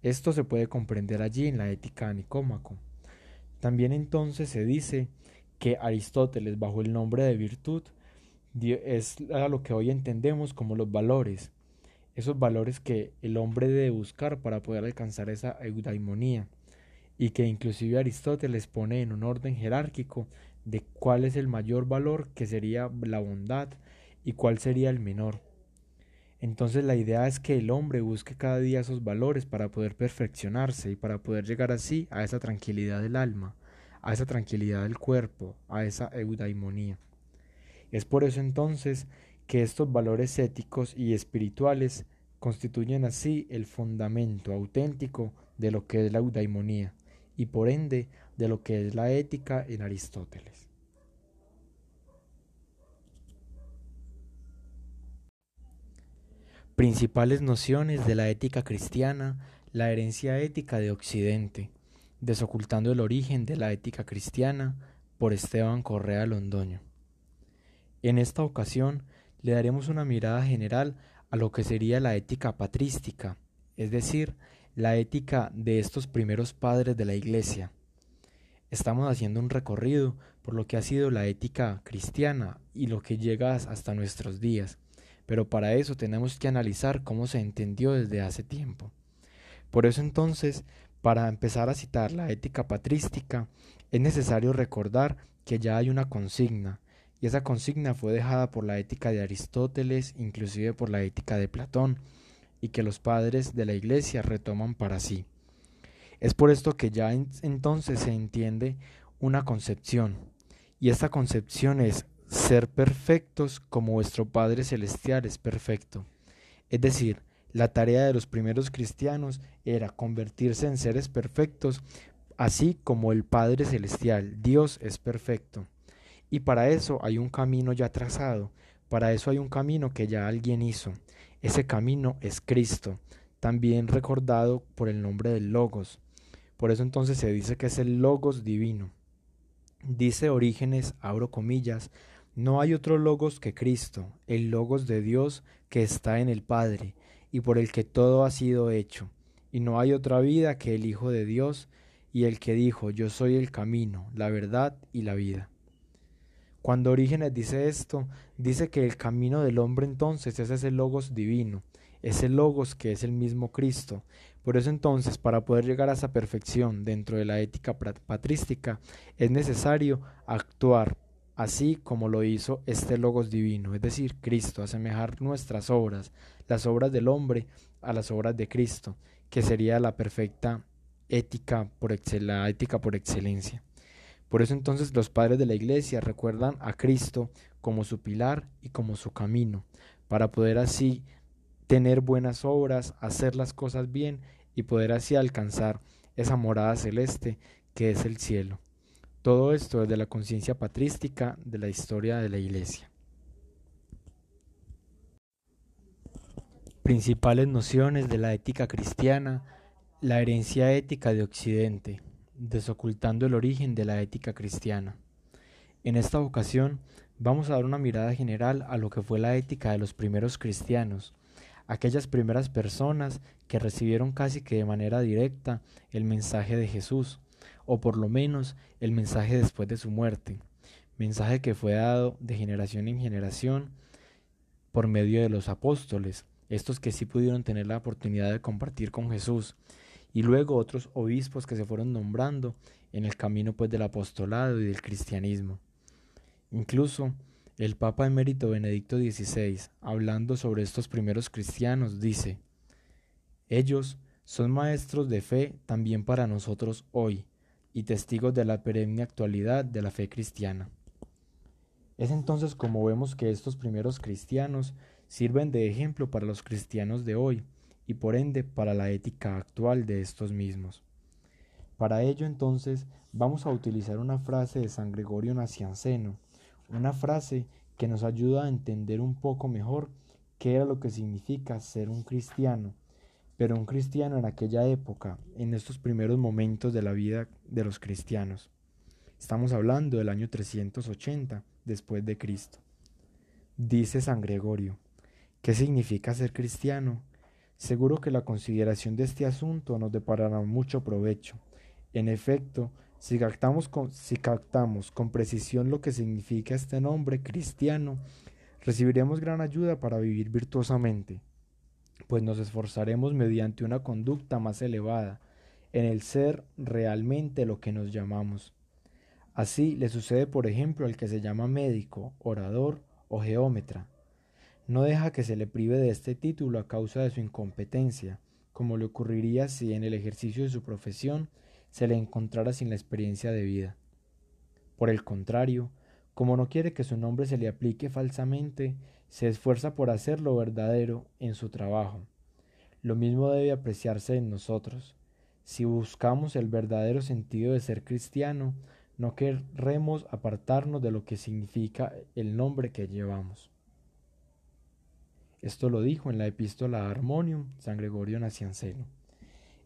Esto 0.02 0.32
se 0.32 0.44
puede 0.44 0.66
comprender 0.66 1.22
allí 1.22 1.46
en 1.46 1.58
la 1.58 1.70
ética 1.70 2.08
de 2.08 2.14
Nicómaco. 2.14 2.76
También 3.60 3.92
entonces 3.92 4.48
se 4.48 4.64
dice 4.64 5.08
que 5.58 5.78
Aristóteles, 5.80 6.58
bajo 6.58 6.80
el 6.80 6.92
nombre 6.92 7.24
de 7.24 7.36
virtud, 7.36 7.82
es 8.60 9.16
a 9.32 9.48
lo 9.48 9.62
que 9.62 9.72
hoy 9.72 9.90
entendemos 9.90 10.54
como 10.54 10.76
los 10.76 10.90
valores, 10.90 11.50
esos 12.14 12.38
valores 12.38 12.80
que 12.80 13.12
el 13.22 13.36
hombre 13.36 13.68
debe 13.68 13.90
buscar 13.90 14.38
para 14.38 14.62
poder 14.62 14.84
alcanzar 14.84 15.28
esa 15.30 15.58
eudaimonía 15.60 16.46
y 17.18 17.30
que 17.30 17.46
inclusive 17.46 17.98
Aristóteles 17.98 18.66
pone 18.66 19.02
en 19.02 19.12
un 19.12 19.24
orden 19.24 19.56
jerárquico 19.56 20.28
de 20.64 20.80
cuál 20.80 21.24
es 21.24 21.36
el 21.36 21.48
mayor 21.48 21.86
valor 21.86 22.28
que 22.34 22.46
sería 22.46 22.90
la 23.02 23.18
bondad 23.18 23.68
y 24.24 24.32
cuál 24.32 24.58
sería 24.58 24.90
el 24.90 25.00
menor. 25.00 25.40
Entonces 26.40 26.84
la 26.84 26.96
idea 26.96 27.26
es 27.26 27.40
que 27.40 27.56
el 27.56 27.70
hombre 27.70 28.00
busque 28.00 28.34
cada 28.36 28.60
día 28.60 28.80
esos 28.80 29.02
valores 29.02 29.46
para 29.46 29.70
poder 29.70 29.96
perfeccionarse 29.96 30.90
y 30.90 30.96
para 30.96 31.18
poder 31.18 31.46
llegar 31.46 31.72
así 31.72 32.06
a 32.10 32.22
esa 32.22 32.38
tranquilidad 32.38 33.00
del 33.00 33.16
alma, 33.16 33.54
a 34.02 34.12
esa 34.12 34.26
tranquilidad 34.26 34.82
del 34.82 34.98
cuerpo, 34.98 35.56
a 35.68 35.84
esa 35.84 36.10
eudaimonía. 36.12 36.98
Es 37.92 38.04
por 38.04 38.24
eso 38.24 38.40
entonces 38.40 39.06
que 39.46 39.62
estos 39.62 39.90
valores 39.90 40.38
éticos 40.38 40.94
y 40.96 41.14
espirituales 41.14 42.06
constituyen 42.40 43.04
así 43.06 43.46
el 43.50 43.64
fundamento 43.64 44.52
auténtico 44.52 45.32
de 45.56 45.70
lo 45.70 45.86
que 45.86 46.04
es 46.04 46.12
la 46.12 46.18
eudaimonía 46.18 46.92
y 47.36 47.46
por 47.46 47.68
ende 47.68 48.08
de 48.36 48.48
lo 48.48 48.62
que 48.62 48.86
es 48.86 48.94
la 48.94 49.10
ética 49.10 49.64
en 49.68 49.82
Aristóteles. 49.82 50.68
Principales 56.76 57.40
nociones 57.40 58.04
de 58.06 58.16
la 58.16 58.28
ética 58.28 58.64
cristiana, 58.64 59.38
la 59.72 59.92
herencia 59.92 60.40
ética 60.40 60.78
de 60.78 60.90
Occidente, 60.90 61.70
desocultando 62.20 62.90
el 62.90 63.00
origen 63.00 63.46
de 63.46 63.56
la 63.56 63.70
ética 63.70 64.04
cristiana 64.04 64.74
por 65.18 65.32
Esteban 65.32 65.82
Correa 65.82 66.26
Londoño. 66.26 66.80
En 68.02 68.18
esta 68.18 68.42
ocasión 68.42 69.04
le 69.42 69.52
daremos 69.52 69.88
una 69.88 70.04
mirada 70.04 70.42
general 70.42 70.96
a 71.30 71.36
lo 71.36 71.52
que 71.52 71.64
sería 71.64 72.00
la 72.00 72.16
ética 72.16 72.56
patrística, 72.56 73.36
es 73.76 73.90
decir, 73.90 74.34
la 74.74 74.96
ética 74.96 75.50
de 75.54 75.78
estos 75.78 76.06
primeros 76.06 76.52
padres 76.52 76.96
de 76.96 77.04
la 77.04 77.14
Iglesia. 77.14 77.70
Estamos 78.74 79.08
haciendo 79.08 79.38
un 79.38 79.50
recorrido 79.50 80.16
por 80.42 80.52
lo 80.54 80.66
que 80.66 80.76
ha 80.76 80.82
sido 80.82 81.12
la 81.12 81.26
ética 81.26 81.80
cristiana 81.84 82.58
y 82.74 82.88
lo 82.88 83.02
que 83.02 83.18
llega 83.18 83.54
hasta 83.54 83.94
nuestros 83.94 84.40
días, 84.40 84.78
pero 85.26 85.48
para 85.48 85.74
eso 85.74 85.96
tenemos 85.96 86.40
que 86.40 86.48
analizar 86.48 87.04
cómo 87.04 87.28
se 87.28 87.38
entendió 87.38 87.92
desde 87.92 88.20
hace 88.20 88.42
tiempo. 88.42 88.90
Por 89.70 89.86
eso 89.86 90.00
entonces, 90.00 90.64
para 91.02 91.28
empezar 91.28 91.68
a 91.68 91.74
citar 91.74 92.10
la 92.10 92.28
ética 92.32 92.66
patrística, 92.66 93.46
es 93.92 94.00
necesario 94.00 94.52
recordar 94.52 95.18
que 95.44 95.60
ya 95.60 95.76
hay 95.76 95.88
una 95.88 96.08
consigna, 96.08 96.80
y 97.20 97.28
esa 97.28 97.44
consigna 97.44 97.94
fue 97.94 98.12
dejada 98.12 98.50
por 98.50 98.64
la 98.64 98.80
ética 98.80 99.12
de 99.12 99.22
Aristóteles, 99.22 100.16
inclusive 100.18 100.74
por 100.74 100.90
la 100.90 101.00
ética 101.04 101.36
de 101.36 101.46
Platón, 101.46 102.00
y 102.60 102.70
que 102.70 102.82
los 102.82 102.98
padres 102.98 103.54
de 103.54 103.66
la 103.66 103.74
Iglesia 103.74 104.20
retoman 104.22 104.74
para 104.74 104.98
sí. 104.98 105.26
Es 106.24 106.32
por 106.32 106.50
esto 106.50 106.74
que 106.78 106.88
ya 106.88 107.12
entonces 107.12 108.00
se 108.00 108.10
entiende 108.10 108.78
una 109.20 109.44
concepción, 109.44 110.16
y 110.80 110.88
esta 110.88 111.10
concepción 111.10 111.82
es 111.82 112.06
ser 112.28 112.66
perfectos 112.66 113.60
como 113.60 113.92
vuestro 113.92 114.24
Padre 114.24 114.64
Celestial 114.64 115.26
es 115.26 115.36
perfecto. 115.36 116.06
Es 116.70 116.80
decir, 116.80 117.20
la 117.52 117.68
tarea 117.74 118.06
de 118.06 118.14
los 118.14 118.26
primeros 118.26 118.70
cristianos 118.70 119.42
era 119.66 119.90
convertirse 119.90 120.66
en 120.66 120.78
seres 120.78 121.10
perfectos, 121.10 121.82
así 122.38 122.78
como 122.82 123.12
el 123.12 123.24
Padre 123.24 123.66
Celestial, 123.66 124.40
Dios 124.40 124.78
es 124.80 124.96
perfecto. 124.96 125.66
Y 126.30 126.40
para 126.40 126.70
eso 126.70 127.00
hay 127.02 127.18
un 127.18 127.28
camino 127.28 127.74
ya 127.74 127.92
trazado, 127.92 128.50
para 128.88 129.12
eso 129.12 129.30
hay 129.30 129.36
un 129.36 129.50
camino 129.50 129.92
que 129.92 130.06
ya 130.06 130.26
alguien 130.26 130.62
hizo. 130.62 130.94
Ese 131.42 131.66
camino 131.66 132.16
es 132.22 132.40
Cristo, 132.40 132.98
también 133.40 133.88
recordado 133.88 134.64
por 134.74 134.88
el 134.88 135.02
nombre 135.02 135.28
del 135.28 135.52
Logos. 135.52 136.00
Por 136.64 136.70
eso 136.70 136.82
entonces 136.82 137.18
se 137.18 137.30
dice 137.30 137.56
que 137.56 137.66
es 137.66 137.78
el 137.78 137.98
Logos 137.98 138.42
divino. 138.42 138.90
Dice 139.86 140.30
Orígenes, 140.30 140.94
abro 141.02 141.30
comillas, 141.30 141.90
no 142.34 142.62
hay 142.62 142.72
otro 142.72 142.96
Logos 142.96 143.38
que 143.38 143.52
Cristo, 143.52 144.08
el 144.26 144.48
Logos 144.48 144.86
de 144.86 145.02
Dios 145.02 145.44
que 145.68 145.82
está 145.82 146.20
en 146.20 146.30
el 146.30 146.42
Padre, 146.42 146.94
y 147.30 147.40
por 147.40 147.58
el 147.58 147.70
que 147.70 147.84
todo 147.84 148.24
ha 148.24 148.30
sido 148.30 148.70
hecho. 148.70 149.10
Y 149.52 149.60
no 149.60 149.78
hay 149.78 149.92
otra 149.92 150.20
vida 150.20 150.56
que 150.56 150.74
el 150.74 150.86
Hijo 150.86 151.10
de 151.10 151.26
Dios, 151.26 151.68
y 152.14 152.24
el 152.24 152.40
que 152.40 152.54
dijo, 152.54 152.88
yo 152.90 153.10
soy 153.10 153.36
el 153.36 153.50
camino, 153.50 154.10
la 154.14 154.30
verdad 154.30 154.74
y 154.90 155.02
la 155.02 155.12
vida. 155.12 155.50
Cuando 156.62 156.92
Orígenes 156.92 157.34
dice 157.34 157.68
esto, 157.68 158.08
dice 158.38 158.70
que 158.70 158.86
el 158.86 158.96
camino 158.96 159.42
del 159.42 159.58
hombre 159.58 159.84
entonces 159.84 160.38
es 160.38 160.48
ese 160.48 160.70
logos 160.70 161.14
divino, 161.14 161.62
ese 162.00 162.30
logos 162.30 162.74
que 162.74 162.92
es 162.92 163.04
el 163.04 163.12
mismo 163.12 163.52
Cristo. 163.52 164.02
Por 164.44 164.58
eso 164.58 164.68
entonces, 164.68 165.16
para 165.16 165.44
poder 165.46 165.64
llegar 165.64 165.88
a 165.88 165.94
esa 165.94 166.12
perfección 166.12 166.84
dentro 166.84 167.16
de 167.16 167.24
la 167.24 167.40
ética 167.40 167.78
patrística, 167.78 168.78
es 169.16 169.30
necesario 169.30 170.02
actuar 170.26 170.98
así 171.34 171.76
como 171.82 172.08
lo 172.08 172.22
hizo 172.22 172.62
este 172.66 172.98
logos 172.98 173.30
divino, 173.30 173.74
es 173.74 173.80
decir, 173.80 174.16
Cristo, 174.20 174.62
asemejar 174.62 175.20
nuestras 175.20 175.70
obras, 175.70 176.12
las 176.46 176.66
obras 176.66 176.92
del 176.92 177.08
hombre, 177.08 177.46
a 177.80 177.92
las 177.92 178.10
obras 178.10 178.36
de 178.36 178.46
Cristo, 178.46 178.96
que 179.30 179.42
sería 179.42 179.80
la 179.80 179.96
perfecta 179.96 180.62
ética 181.08 181.70
por, 181.78 181.94
la 182.20 182.48
ética 182.48 182.80
por 182.80 182.94
excelencia. 182.94 183.62
Por 184.28 184.42
eso 184.42 184.54
entonces 184.54 184.94
los 184.94 185.10
padres 185.10 185.38
de 185.38 185.46
la 185.46 185.54
Iglesia 185.54 186.00
recuerdan 186.00 186.56
a 186.60 186.74
Cristo 186.74 187.30
como 187.60 187.84
su 187.84 188.00
pilar 188.00 188.46
y 188.62 188.68
como 188.68 188.96
su 188.96 189.10
camino, 189.10 189.64
para 190.06 190.30
poder 190.30 190.58
así 190.58 191.02
tener 191.66 192.00
buenas 192.00 192.44
obras, 192.44 192.94
hacer 193.00 193.36
las 193.36 193.52
cosas 193.52 193.90
bien 193.90 194.20
y 194.54 194.64
poder 194.64 194.92
así 194.92 195.16
alcanzar 195.16 195.80
esa 196.16 196.36
morada 196.36 196.76
celeste 196.76 197.38
que 197.74 197.90
es 197.90 198.04
el 198.04 198.18
cielo. 198.18 198.60
Todo 199.22 199.54
esto 199.54 199.80
desde 199.80 199.96
la 199.96 200.06
conciencia 200.06 200.58
patrística 200.58 201.38
de 201.44 201.58
la 201.58 201.68
historia 201.68 202.18
de 202.18 202.28
la 202.28 202.38
Iglesia. 202.38 202.90
Principales 206.82 207.48
nociones 207.48 208.08
de 208.08 208.18
la 208.18 208.34
ética 208.34 208.68
cristiana, 208.68 209.42
la 210.02 210.20
herencia 210.20 210.72
ética 210.72 211.14
de 211.14 211.22
Occidente, 211.22 212.02
desocultando 212.36 213.24
el 213.24 213.32
origen 213.32 213.74
de 213.74 213.86
la 213.86 214.02
ética 214.02 214.34
cristiana. 214.34 214.96
En 215.82 215.96
esta 215.96 216.20
ocasión 216.20 216.80
vamos 217.18 217.48
a 217.48 217.54
dar 217.54 217.64
una 217.64 217.78
mirada 217.78 218.14
general 218.14 218.66
a 218.68 218.76
lo 218.76 218.90
que 218.90 219.02
fue 219.02 219.18
la 219.18 219.36
ética 219.36 219.72
de 219.72 219.78
los 219.78 219.94
primeros 219.94 220.36
cristianos, 220.36 221.14
aquellas 221.66 222.06
primeras 222.06 222.48
personas 222.48 223.20
que 223.46 223.58
recibieron 223.58 224.12
casi 224.12 224.42
que 224.42 224.56
de 224.56 224.64
manera 224.64 225.00
directa 225.00 225.62
el 225.90 226.04
mensaje 226.04 226.56
de 226.56 226.68
Jesús, 226.68 227.20
o 227.66 227.80
por 227.80 227.96
lo 227.96 228.08
menos 228.08 228.56
el 228.80 228.92
mensaje 228.92 229.38
después 229.38 229.68
de 229.68 229.76
su 229.76 229.90
muerte, 229.90 230.38
mensaje 230.98 231.40
que 231.40 231.54
fue 231.54 231.72
dado 231.72 232.16
de 232.20 232.36
generación 232.36 232.88
en 232.88 233.00
generación 233.00 233.70
por 234.72 234.86
medio 234.88 235.22
de 235.22 235.28
los 235.28 235.48
apóstoles, 235.48 236.24
estos 236.48 236.80
que 236.80 236.92
sí 236.92 237.06
pudieron 237.06 237.42
tener 237.42 237.66
la 237.66 237.78
oportunidad 237.78 238.30
de 238.30 238.40
compartir 238.40 238.90
con 238.90 239.10
Jesús, 239.10 239.56
y 240.12 240.22
luego 240.22 240.56
otros 240.56 240.90
obispos 240.94 241.46
que 241.46 241.56
se 241.56 241.64
fueron 241.64 241.92
nombrando 241.92 242.54
en 242.92 243.04
el 243.04 243.16
camino 243.16 243.52
pues 243.52 243.70
del 243.70 243.82
apostolado 243.82 244.60
y 244.60 244.66
del 244.66 244.80
cristianismo. 244.80 245.58
Incluso 246.52 247.12
el 247.56 247.76
Papa 247.76 248.06
emérito 248.06 248.50
Benedicto 248.50 248.98
XVI, 248.98 249.60
hablando 249.80 250.36
sobre 250.36 250.62
estos 250.62 250.88
primeros 250.88 251.30
cristianos, 251.30 252.00
dice, 252.00 252.38
ellos 253.48 253.96
son 254.24 254.50
maestros 254.50 255.08
de 255.08 255.20
fe 255.20 255.54
también 255.64 256.04
para 256.04 256.26
nosotros 256.26 256.84
hoy 256.90 257.26
y 257.72 257.84
testigos 257.84 258.34
de 258.34 258.44
la 258.44 258.64
perenne 258.64 259.02
actualidad 259.02 259.64
de 259.64 259.82
la 259.82 259.92
fe 259.92 260.08
cristiana. 260.08 260.68
Es 261.96 262.10
entonces 262.10 262.56
como 262.56 262.84
vemos 262.84 263.14
que 263.14 263.30
estos 263.30 263.54
primeros 263.54 264.00
cristianos 264.00 264.74
sirven 265.06 265.52
de 265.52 265.68
ejemplo 265.68 266.10
para 266.10 266.26
los 266.26 266.42
cristianos 266.42 267.04
de 267.04 267.14
hoy 267.14 267.44
y 267.86 267.94
por 267.94 268.16
ende 268.16 268.42
para 268.42 268.74
la 268.74 268.90
ética 268.90 269.36
actual 269.36 269.86
de 269.86 270.00
estos 270.00 270.32
mismos. 270.32 270.82
Para 271.76 272.02
ello 272.02 272.26
entonces 272.26 272.86
vamos 273.12 273.46
a 273.46 273.50
utilizar 273.50 273.98
una 273.98 274.18
frase 274.18 274.58
de 274.58 274.68
San 274.68 274.90
Gregorio 274.90 275.34
Nacianceno, 275.34 276.18
una 276.68 276.92
frase 276.92 277.46
que 277.76 277.88
nos 277.88 278.04
ayuda 278.04 278.44
a 278.44 278.48
entender 278.48 279.00
un 279.00 279.14
poco 279.14 279.48
mejor 279.48 279.90
qué 280.38 280.54
era 280.54 280.64
lo 280.64 280.80
que 280.80 280.90
significa 280.90 281.60
ser 281.60 281.88
un 281.88 282.02
cristiano, 282.02 282.74
pero 283.36 283.56
un 283.56 283.66
cristiano 283.66 284.18
en 284.18 284.24
aquella 284.24 284.66
época, 284.66 285.18
en 285.36 285.54
estos 285.54 285.78
primeros 285.78 286.18
momentos 286.18 286.72
de 286.72 286.82
la 286.82 286.92
vida 286.92 287.28
de 287.48 287.64
los 287.64 287.78
cristianos. 287.78 288.50
Estamos 289.18 289.52
hablando 289.52 289.98
del 289.98 290.08
año 290.08 290.28
380 290.28 291.42
después 291.64 292.04
de 292.04 292.18
Cristo. 292.18 292.58
Dice 293.56 294.00
San 294.00 294.20
Gregorio, 294.20 294.76
¿Qué 295.44 295.52
significa 295.52 296.14
ser 296.14 296.32
cristiano? 296.32 297.02
Seguro 297.58 298.00
que 298.00 298.10
la 298.10 298.22
consideración 298.22 298.96
de 298.96 299.04
este 299.04 299.26
asunto 299.26 299.78
nos 299.78 299.92
deparará 299.92 300.40
mucho 300.40 300.82
provecho. 300.82 301.36
En 301.92 302.08
efecto, 302.08 302.70
si 303.04 303.18
captamos, 303.18 303.68
con, 303.68 303.92
si 303.92 304.16
captamos 304.16 304.90
con 304.90 305.10
precisión 305.10 305.68
lo 305.68 305.82
que 305.82 305.92
significa 305.92 306.54
este 306.54 306.80
nombre 306.80 307.22
cristiano, 307.22 307.98
recibiremos 308.62 309.20
gran 309.20 309.42
ayuda 309.42 309.78
para 309.78 309.98
vivir 309.98 310.30
virtuosamente, 310.30 311.20
pues 312.06 312.22
nos 312.22 312.38
esforzaremos 312.38 313.12
mediante 313.12 313.62
una 313.62 313.80
conducta 313.80 314.38
más 314.38 314.62
elevada, 314.62 315.20
en 315.74 315.84
el 315.84 316.00
ser 316.00 316.44
realmente 316.56 317.44
lo 317.44 317.60
que 317.60 317.72
nos 317.72 317.92
llamamos. 317.92 318.54
Así 319.34 319.76
le 319.76 319.90
sucede, 319.90 320.26
por 320.26 320.46
ejemplo, 320.46 320.86
al 320.86 320.96
que 320.96 321.06
se 321.06 321.20
llama 321.20 321.46
médico, 321.46 322.14
orador 322.20 322.80
o 323.08 323.20
geómetra 323.20 323.86
no 324.66 324.82
deja 324.82 325.12
que 325.12 325.24
se 325.24 325.36
le 325.36 325.46
prive 325.46 325.76
de 325.76 325.90
este 325.90 326.14
título 326.14 326.58
a 326.58 326.66
causa 326.66 327.02
de 327.02 327.10
su 327.10 327.20
incompetencia, 327.20 328.18
como 328.54 328.78
le 328.78 328.86
ocurriría 328.86 329.48
si 329.48 329.74
en 329.74 329.84
el 329.84 329.92
ejercicio 329.92 330.44
de 330.44 330.48
su 330.48 330.62
profesión 330.62 331.28
se 331.74 331.88
le 331.88 331.96
encontrara 331.96 332.52
sin 332.52 332.68
la 332.68 332.76
experiencia 332.76 333.32
de 333.32 333.42
vida. 333.42 333.74
Por 334.76 334.90
el 334.90 335.02
contrario, 335.02 335.72
como 336.14 336.36
no 336.36 336.48
quiere 336.48 336.72
que 336.72 336.84
su 336.84 336.96
nombre 336.96 337.26
se 337.26 337.36
le 337.36 337.48
aplique 337.48 337.90
falsamente, 337.90 338.76
se 339.08 339.26
esfuerza 339.26 339.74
por 339.74 339.90
hacerlo 339.90 340.36
verdadero 340.36 341.04
en 341.18 341.34
su 341.34 341.48
trabajo. 341.48 342.06
Lo 342.82 342.94
mismo 342.94 343.28
debe 343.32 343.50
apreciarse 343.50 344.14
en 344.14 344.30
nosotros. 344.30 344.94
Si 345.42 345.64
buscamos 345.64 346.36
el 346.36 346.46
verdadero 346.46 347.02
sentido 347.02 347.54
de 347.54 347.58
ser 347.58 347.82
cristiano, 347.82 348.54
no 348.96 349.16
querremos 349.16 350.06
apartarnos 350.12 350.80
de 350.80 350.92
lo 350.92 351.04
que 351.04 351.16
significa 351.16 351.92
el 352.14 352.36
nombre 352.36 352.70
que 352.70 352.86
llevamos. 352.86 353.50
Esto 355.42 355.70
lo 355.70 355.80
dijo 355.80 356.08
en 356.08 356.18
la 356.18 356.28
epístola 356.28 356.88
Harmonium 356.88 357.48
San 357.58 357.78
Gregorio 357.78 358.20
Nacianceno. 358.20 358.86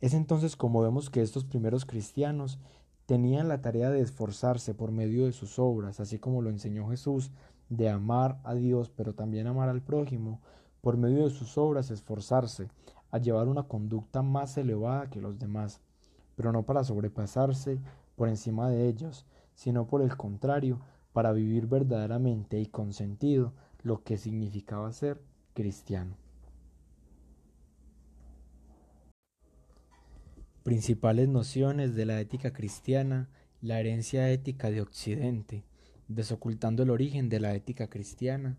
Es 0.00 0.14
entonces 0.14 0.54
como 0.54 0.82
vemos 0.82 1.10
que 1.10 1.22
estos 1.22 1.44
primeros 1.44 1.84
cristianos 1.84 2.58
tenían 3.06 3.48
la 3.48 3.62
tarea 3.62 3.90
de 3.90 4.00
esforzarse 4.00 4.74
por 4.74 4.92
medio 4.92 5.24
de 5.24 5.32
sus 5.32 5.58
obras, 5.58 5.98
así 5.98 6.18
como 6.18 6.42
lo 6.42 6.50
enseñó 6.50 6.88
Jesús, 6.88 7.32
de 7.68 7.88
amar 7.88 8.38
a 8.44 8.54
Dios, 8.54 8.90
pero 8.90 9.14
también 9.14 9.46
amar 9.46 9.68
al 9.68 9.82
prójimo, 9.82 10.40
por 10.80 10.96
medio 10.96 11.24
de 11.24 11.30
sus 11.30 11.58
obras 11.58 11.90
esforzarse 11.90 12.68
a 13.10 13.18
llevar 13.18 13.48
una 13.48 13.64
conducta 13.64 14.22
más 14.22 14.56
elevada 14.56 15.10
que 15.10 15.20
los 15.20 15.38
demás, 15.38 15.80
pero 16.36 16.52
no 16.52 16.64
para 16.64 16.84
sobrepasarse 16.84 17.80
por 18.14 18.28
encima 18.28 18.68
de 18.70 18.88
ellos, 18.88 19.24
sino 19.54 19.86
por 19.86 20.02
el 20.02 20.16
contrario, 20.16 20.80
para 21.12 21.32
vivir 21.32 21.66
verdaderamente 21.66 22.60
y 22.60 22.66
con 22.66 22.92
sentido 22.92 23.52
lo 23.82 24.04
que 24.04 24.18
significaba 24.18 24.92
ser 24.92 25.20
cristiano. 25.54 26.27
Principales 30.68 31.30
nociones 31.30 31.94
de 31.94 32.04
la 32.04 32.20
ética 32.20 32.52
cristiana, 32.52 33.30
la 33.62 33.80
herencia 33.80 34.30
ética 34.30 34.70
de 34.70 34.82
Occidente, 34.82 35.64
desocultando 36.08 36.82
el 36.82 36.90
origen 36.90 37.30
de 37.30 37.40
la 37.40 37.54
ética 37.54 37.88
cristiana, 37.88 38.58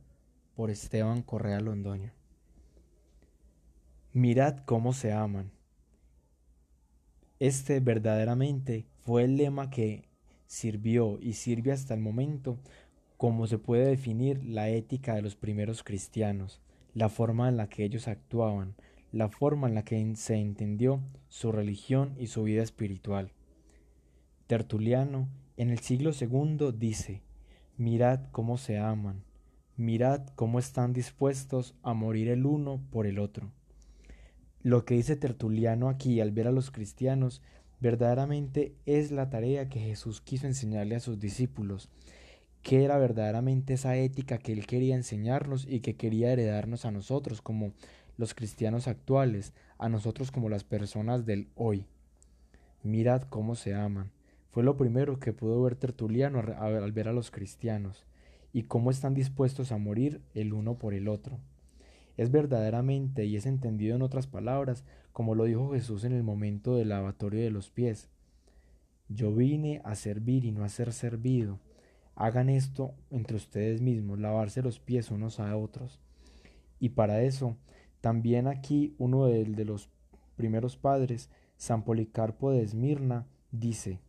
por 0.56 0.72
Esteban 0.72 1.22
Correa 1.22 1.60
Londoño. 1.60 2.12
Mirad 4.12 4.58
cómo 4.66 4.92
se 4.94 5.14
aman. 5.14 5.52
Este 7.38 7.80
verdaderamente 7.80 8.88
fue 9.06 9.26
el 9.26 9.38
lema 9.38 9.70
que 9.70 10.10
sirvió 10.48 11.20
y 11.22 11.34
sirve 11.34 11.74
hasta 11.74 11.94
el 11.94 12.00
momento 12.00 12.58
como 13.18 13.46
se 13.46 13.60
puede 13.60 13.86
definir 13.86 14.44
la 14.44 14.68
ética 14.70 15.14
de 15.14 15.22
los 15.22 15.36
primeros 15.36 15.84
cristianos, 15.84 16.60
la 16.96 17.10
forma 17.10 17.50
en 17.50 17.58
la 17.58 17.70
que 17.70 17.84
ellos 17.84 18.08
actuaban, 18.08 18.74
la 19.12 19.30
forma 19.30 19.68
en 19.68 19.76
la 19.76 19.84
que 19.84 20.16
se 20.16 20.36
entendió 20.36 21.02
su 21.28 21.52
religión 21.52 22.16
y 22.18 22.28
su 22.28 22.44
vida 22.44 22.64
espiritual. 22.64 23.32
Tertuliano, 24.48 25.28
en 25.58 25.70
el 25.70 25.80
siglo 25.80 26.12
II, 26.20 26.72
dice, 26.78 27.22
Mirad 27.78 28.22
cómo 28.32 28.58
se 28.58 28.78
aman, 28.78 29.24
mirad 29.78 30.28
cómo 30.36 30.60
están 30.60 30.94
dispuestos 30.94 31.76
a 31.82 31.94
morir 31.94 32.28
el 32.30 32.46
uno 32.46 32.82
por 32.92 33.08
el 33.08 33.20
otro. 33.20 33.52
Lo 34.62 34.84
que 34.84 34.96
dice 34.96 35.16
Tertuliano 35.16 35.88
aquí 35.88 36.20
al 36.20 36.32
ver 36.32 36.48
a 36.48 36.52
los 36.52 36.70
cristianos 36.70 37.42
verdaderamente 37.80 38.76
es 38.86 39.12
la 39.12 39.30
tarea 39.30 39.70
que 39.70 39.80
Jesús 39.80 40.20
quiso 40.20 40.48
enseñarle 40.48 40.96
a 40.96 41.00
sus 41.00 41.20
discípulos, 41.20 41.90
qué 42.62 42.84
era 42.84 42.98
verdaderamente 42.98 43.76
esa 43.76 43.96
ética 43.96 44.38
que 44.38 44.52
él 44.52 44.68
quería 44.68 44.96
enseñarnos 44.96 45.66
y 45.66 45.80
que 45.80 45.96
quería 45.96 46.34
heredarnos 46.34 46.84
a 46.84 46.92
nosotros 46.92 47.42
como 47.42 47.72
los 48.20 48.34
cristianos 48.34 48.90
actuales, 48.90 49.54
a 49.78 49.88
nosotros 49.88 50.30
como 50.30 50.50
las 50.50 50.66
personas 50.66 51.26
del 51.26 51.48
hoy. 51.56 51.86
Mirad 52.84 53.22
cómo 53.22 53.56
se 53.56 53.74
aman. 53.74 54.12
Fue 54.52 54.62
lo 54.62 54.76
primero 54.76 55.22
que 55.22 55.32
pudo 55.32 55.62
ver 55.62 55.78
Tertuliano 55.78 56.40
al 56.40 56.92
ver 56.92 57.08
a 57.08 57.14
los 57.14 57.32
cristianos 57.32 58.06
y 58.52 58.64
cómo 58.64 58.92
están 58.92 59.14
dispuestos 59.14 59.72
a 59.72 59.78
morir 59.78 60.20
el 60.34 60.52
uno 60.52 60.78
por 60.78 60.94
el 60.94 61.08
otro. 61.08 61.40
Es 62.18 62.30
verdaderamente 62.30 63.24
y 63.24 63.38
es 63.38 63.46
entendido 63.46 63.96
en 63.96 64.02
otras 64.02 64.28
palabras, 64.28 64.84
como 65.14 65.34
lo 65.34 65.46
dijo 65.46 65.72
Jesús 65.72 66.04
en 66.04 66.12
el 66.12 66.24
momento 66.24 66.76
del 66.76 66.90
lavatorio 66.90 67.40
de 67.40 67.52
los 67.52 67.70
pies. 67.70 68.10
Yo 69.08 69.34
vine 69.34 69.82
a 69.86 69.96
servir 69.96 70.44
y 70.44 70.52
no 70.52 70.66
a 70.66 70.70
ser 70.70 70.92
servido. 70.92 71.58
Hagan 72.16 72.50
esto 72.50 72.96
entre 73.12 73.38
ustedes 73.38 73.80
mismos, 73.80 74.20
lavarse 74.20 74.62
los 74.62 74.78
pies 74.78 75.10
unos 75.10 75.40
a 75.40 75.56
otros. 75.56 76.02
Y 76.82 76.90
para 76.90 77.22
eso, 77.22 77.56
también 78.02 78.48
aquí 78.48 78.96
uno 78.98 79.26
de, 79.26 79.46
los 79.66 79.90
primeros 80.36 80.78
padres, 80.78 81.30
San 81.58 81.84
Policarpo 81.84 82.52
de 82.52 82.62
Esmirna, 82.62 83.28
dice, 83.52 84.00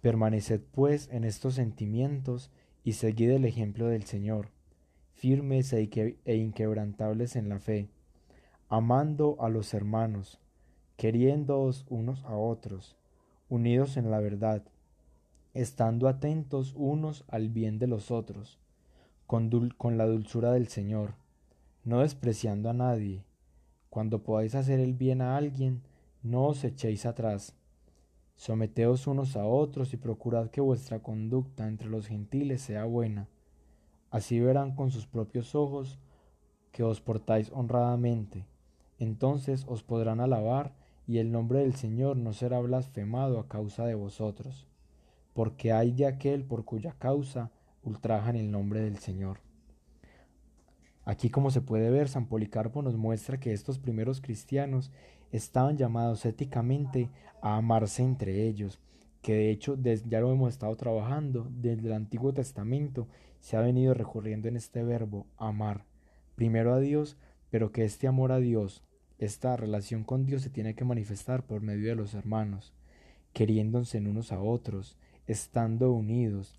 Permaneced 0.00 0.60
pues 0.72 1.08
en 1.10 1.24
estos 1.24 1.54
sentimientos 1.54 2.50
y 2.82 2.92
seguid 2.92 3.30
el 3.30 3.44
ejemplo 3.44 3.86
del 3.88 4.04
Señor, 4.04 4.50
firmes 5.14 5.72
e, 5.72 6.18
e 6.24 6.36
inquebrantables 6.36 7.36
en 7.36 7.48
la 7.48 7.58
fe, 7.58 7.88
amando 8.68 9.36
a 9.40 9.48
los 9.48 9.72
hermanos, 9.74 10.40
queriéndoos 10.96 11.86
unos 11.88 12.24
a 12.24 12.36
otros, 12.36 12.96
unidos 13.48 13.96
en 13.96 14.10
la 14.10 14.20
verdad, 14.20 14.62
estando 15.54 16.08
atentos 16.08 16.74
unos 16.76 17.24
al 17.28 17.48
bien 17.48 17.78
de 17.78 17.86
los 17.86 18.10
otros, 18.10 18.58
con, 19.26 19.96
la 19.96 20.06
dulzura 20.06 20.52
del 20.52 20.68
Señor, 20.68 21.14
no 21.84 22.00
despreciando 22.00 22.70
a 22.70 22.72
nadie, 22.72 23.24
Cuando 23.90 24.24
podáis 24.24 24.56
hacer 24.56 24.80
el 24.80 24.92
bien 24.92 25.20
a 25.20 25.36
alguien, 25.36 25.82
no 26.24 26.46
os 26.46 26.64
echéis 26.64 27.06
atrás. 27.06 27.54
Someteos 28.34 29.06
unos 29.06 29.36
a 29.36 29.46
otros 29.46 29.94
y 29.94 29.96
procurad 29.96 30.50
que 30.50 30.60
vuestra 30.60 30.98
conducta 30.98 31.68
entre 31.68 31.88
los 31.88 32.08
gentiles 32.08 32.60
sea 32.60 32.86
buena. 32.86 33.28
Así 34.10 34.40
verán 34.40 34.74
con 34.74 34.90
sus 34.90 35.06
propios 35.06 35.54
ojos 35.54 36.00
que 36.72 36.82
os 36.82 37.00
portáis 37.00 37.52
honradamente. 37.52 38.46
Entonces 38.98 39.64
os 39.68 39.84
podrán 39.84 40.18
alabar 40.18 40.74
y 41.06 41.18
el 41.18 41.30
nombre 41.30 41.60
del 41.60 41.76
Señor 41.76 42.16
no 42.16 42.32
será 42.32 42.58
blasfemado 42.58 43.38
a 43.38 43.46
causa 43.46 43.84
de 43.86 43.94
vosotros, 43.94 44.66
porque 45.34 45.72
hay 45.72 45.92
de 45.92 46.06
aquel 46.06 46.44
por 46.44 46.64
cuya 46.64 46.96
causa 46.98 47.52
ultrajan 47.84 48.34
el 48.34 48.50
nombre 48.50 48.80
del 48.80 48.98
Señor. 48.98 49.43
Aquí 51.04 51.28
como 51.28 51.50
se 51.50 51.60
puede 51.60 51.90
ver, 51.90 52.08
San 52.08 52.26
Policarpo 52.26 52.82
nos 52.82 52.96
muestra 52.96 53.38
que 53.38 53.52
estos 53.52 53.78
primeros 53.78 54.20
cristianos 54.20 54.90
estaban 55.32 55.76
llamados 55.76 56.24
éticamente 56.24 57.10
a 57.42 57.56
amarse 57.56 58.02
entre 58.02 58.46
ellos, 58.46 58.80
que 59.20 59.34
de 59.34 59.50
hecho 59.50 59.76
ya 60.06 60.20
lo 60.20 60.32
hemos 60.32 60.52
estado 60.52 60.74
trabajando 60.76 61.46
desde 61.50 61.88
el 61.88 61.92
Antiguo 61.92 62.32
Testamento, 62.32 63.08
se 63.40 63.56
ha 63.56 63.60
venido 63.60 63.92
recurriendo 63.92 64.48
en 64.48 64.56
este 64.56 64.82
verbo 64.82 65.26
amar, 65.36 65.84
primero 66.34 66.72
a 66.72 66.80
Dios, 66.80 67.18
pero 67.50 67.72
que 67.72 67.84
este 67.84 68.06
amor 68.06 68.32
a 68.32 68.38
Dios, 68.38 68.82
esta 69.18 69.56
relación 69.56 70.04
con 70.04 70.24
Dios 70.24 70.42
se 70.42 70.50
tiene 70.50 70.74
que 70.74 70.84
manifestar 70.84 71.44
por 71.44 71.60
medio 71.60 71.88
de 71.88 71.96
los 71.96 72.14
hermanos, 72.14 72.72
queriéndose 73.32 73.98
unos 73.98 74.32
a 74.32 74.40
otros, 74.40 74.96
estando 75.26 75.92
unidos, 75.92 76.58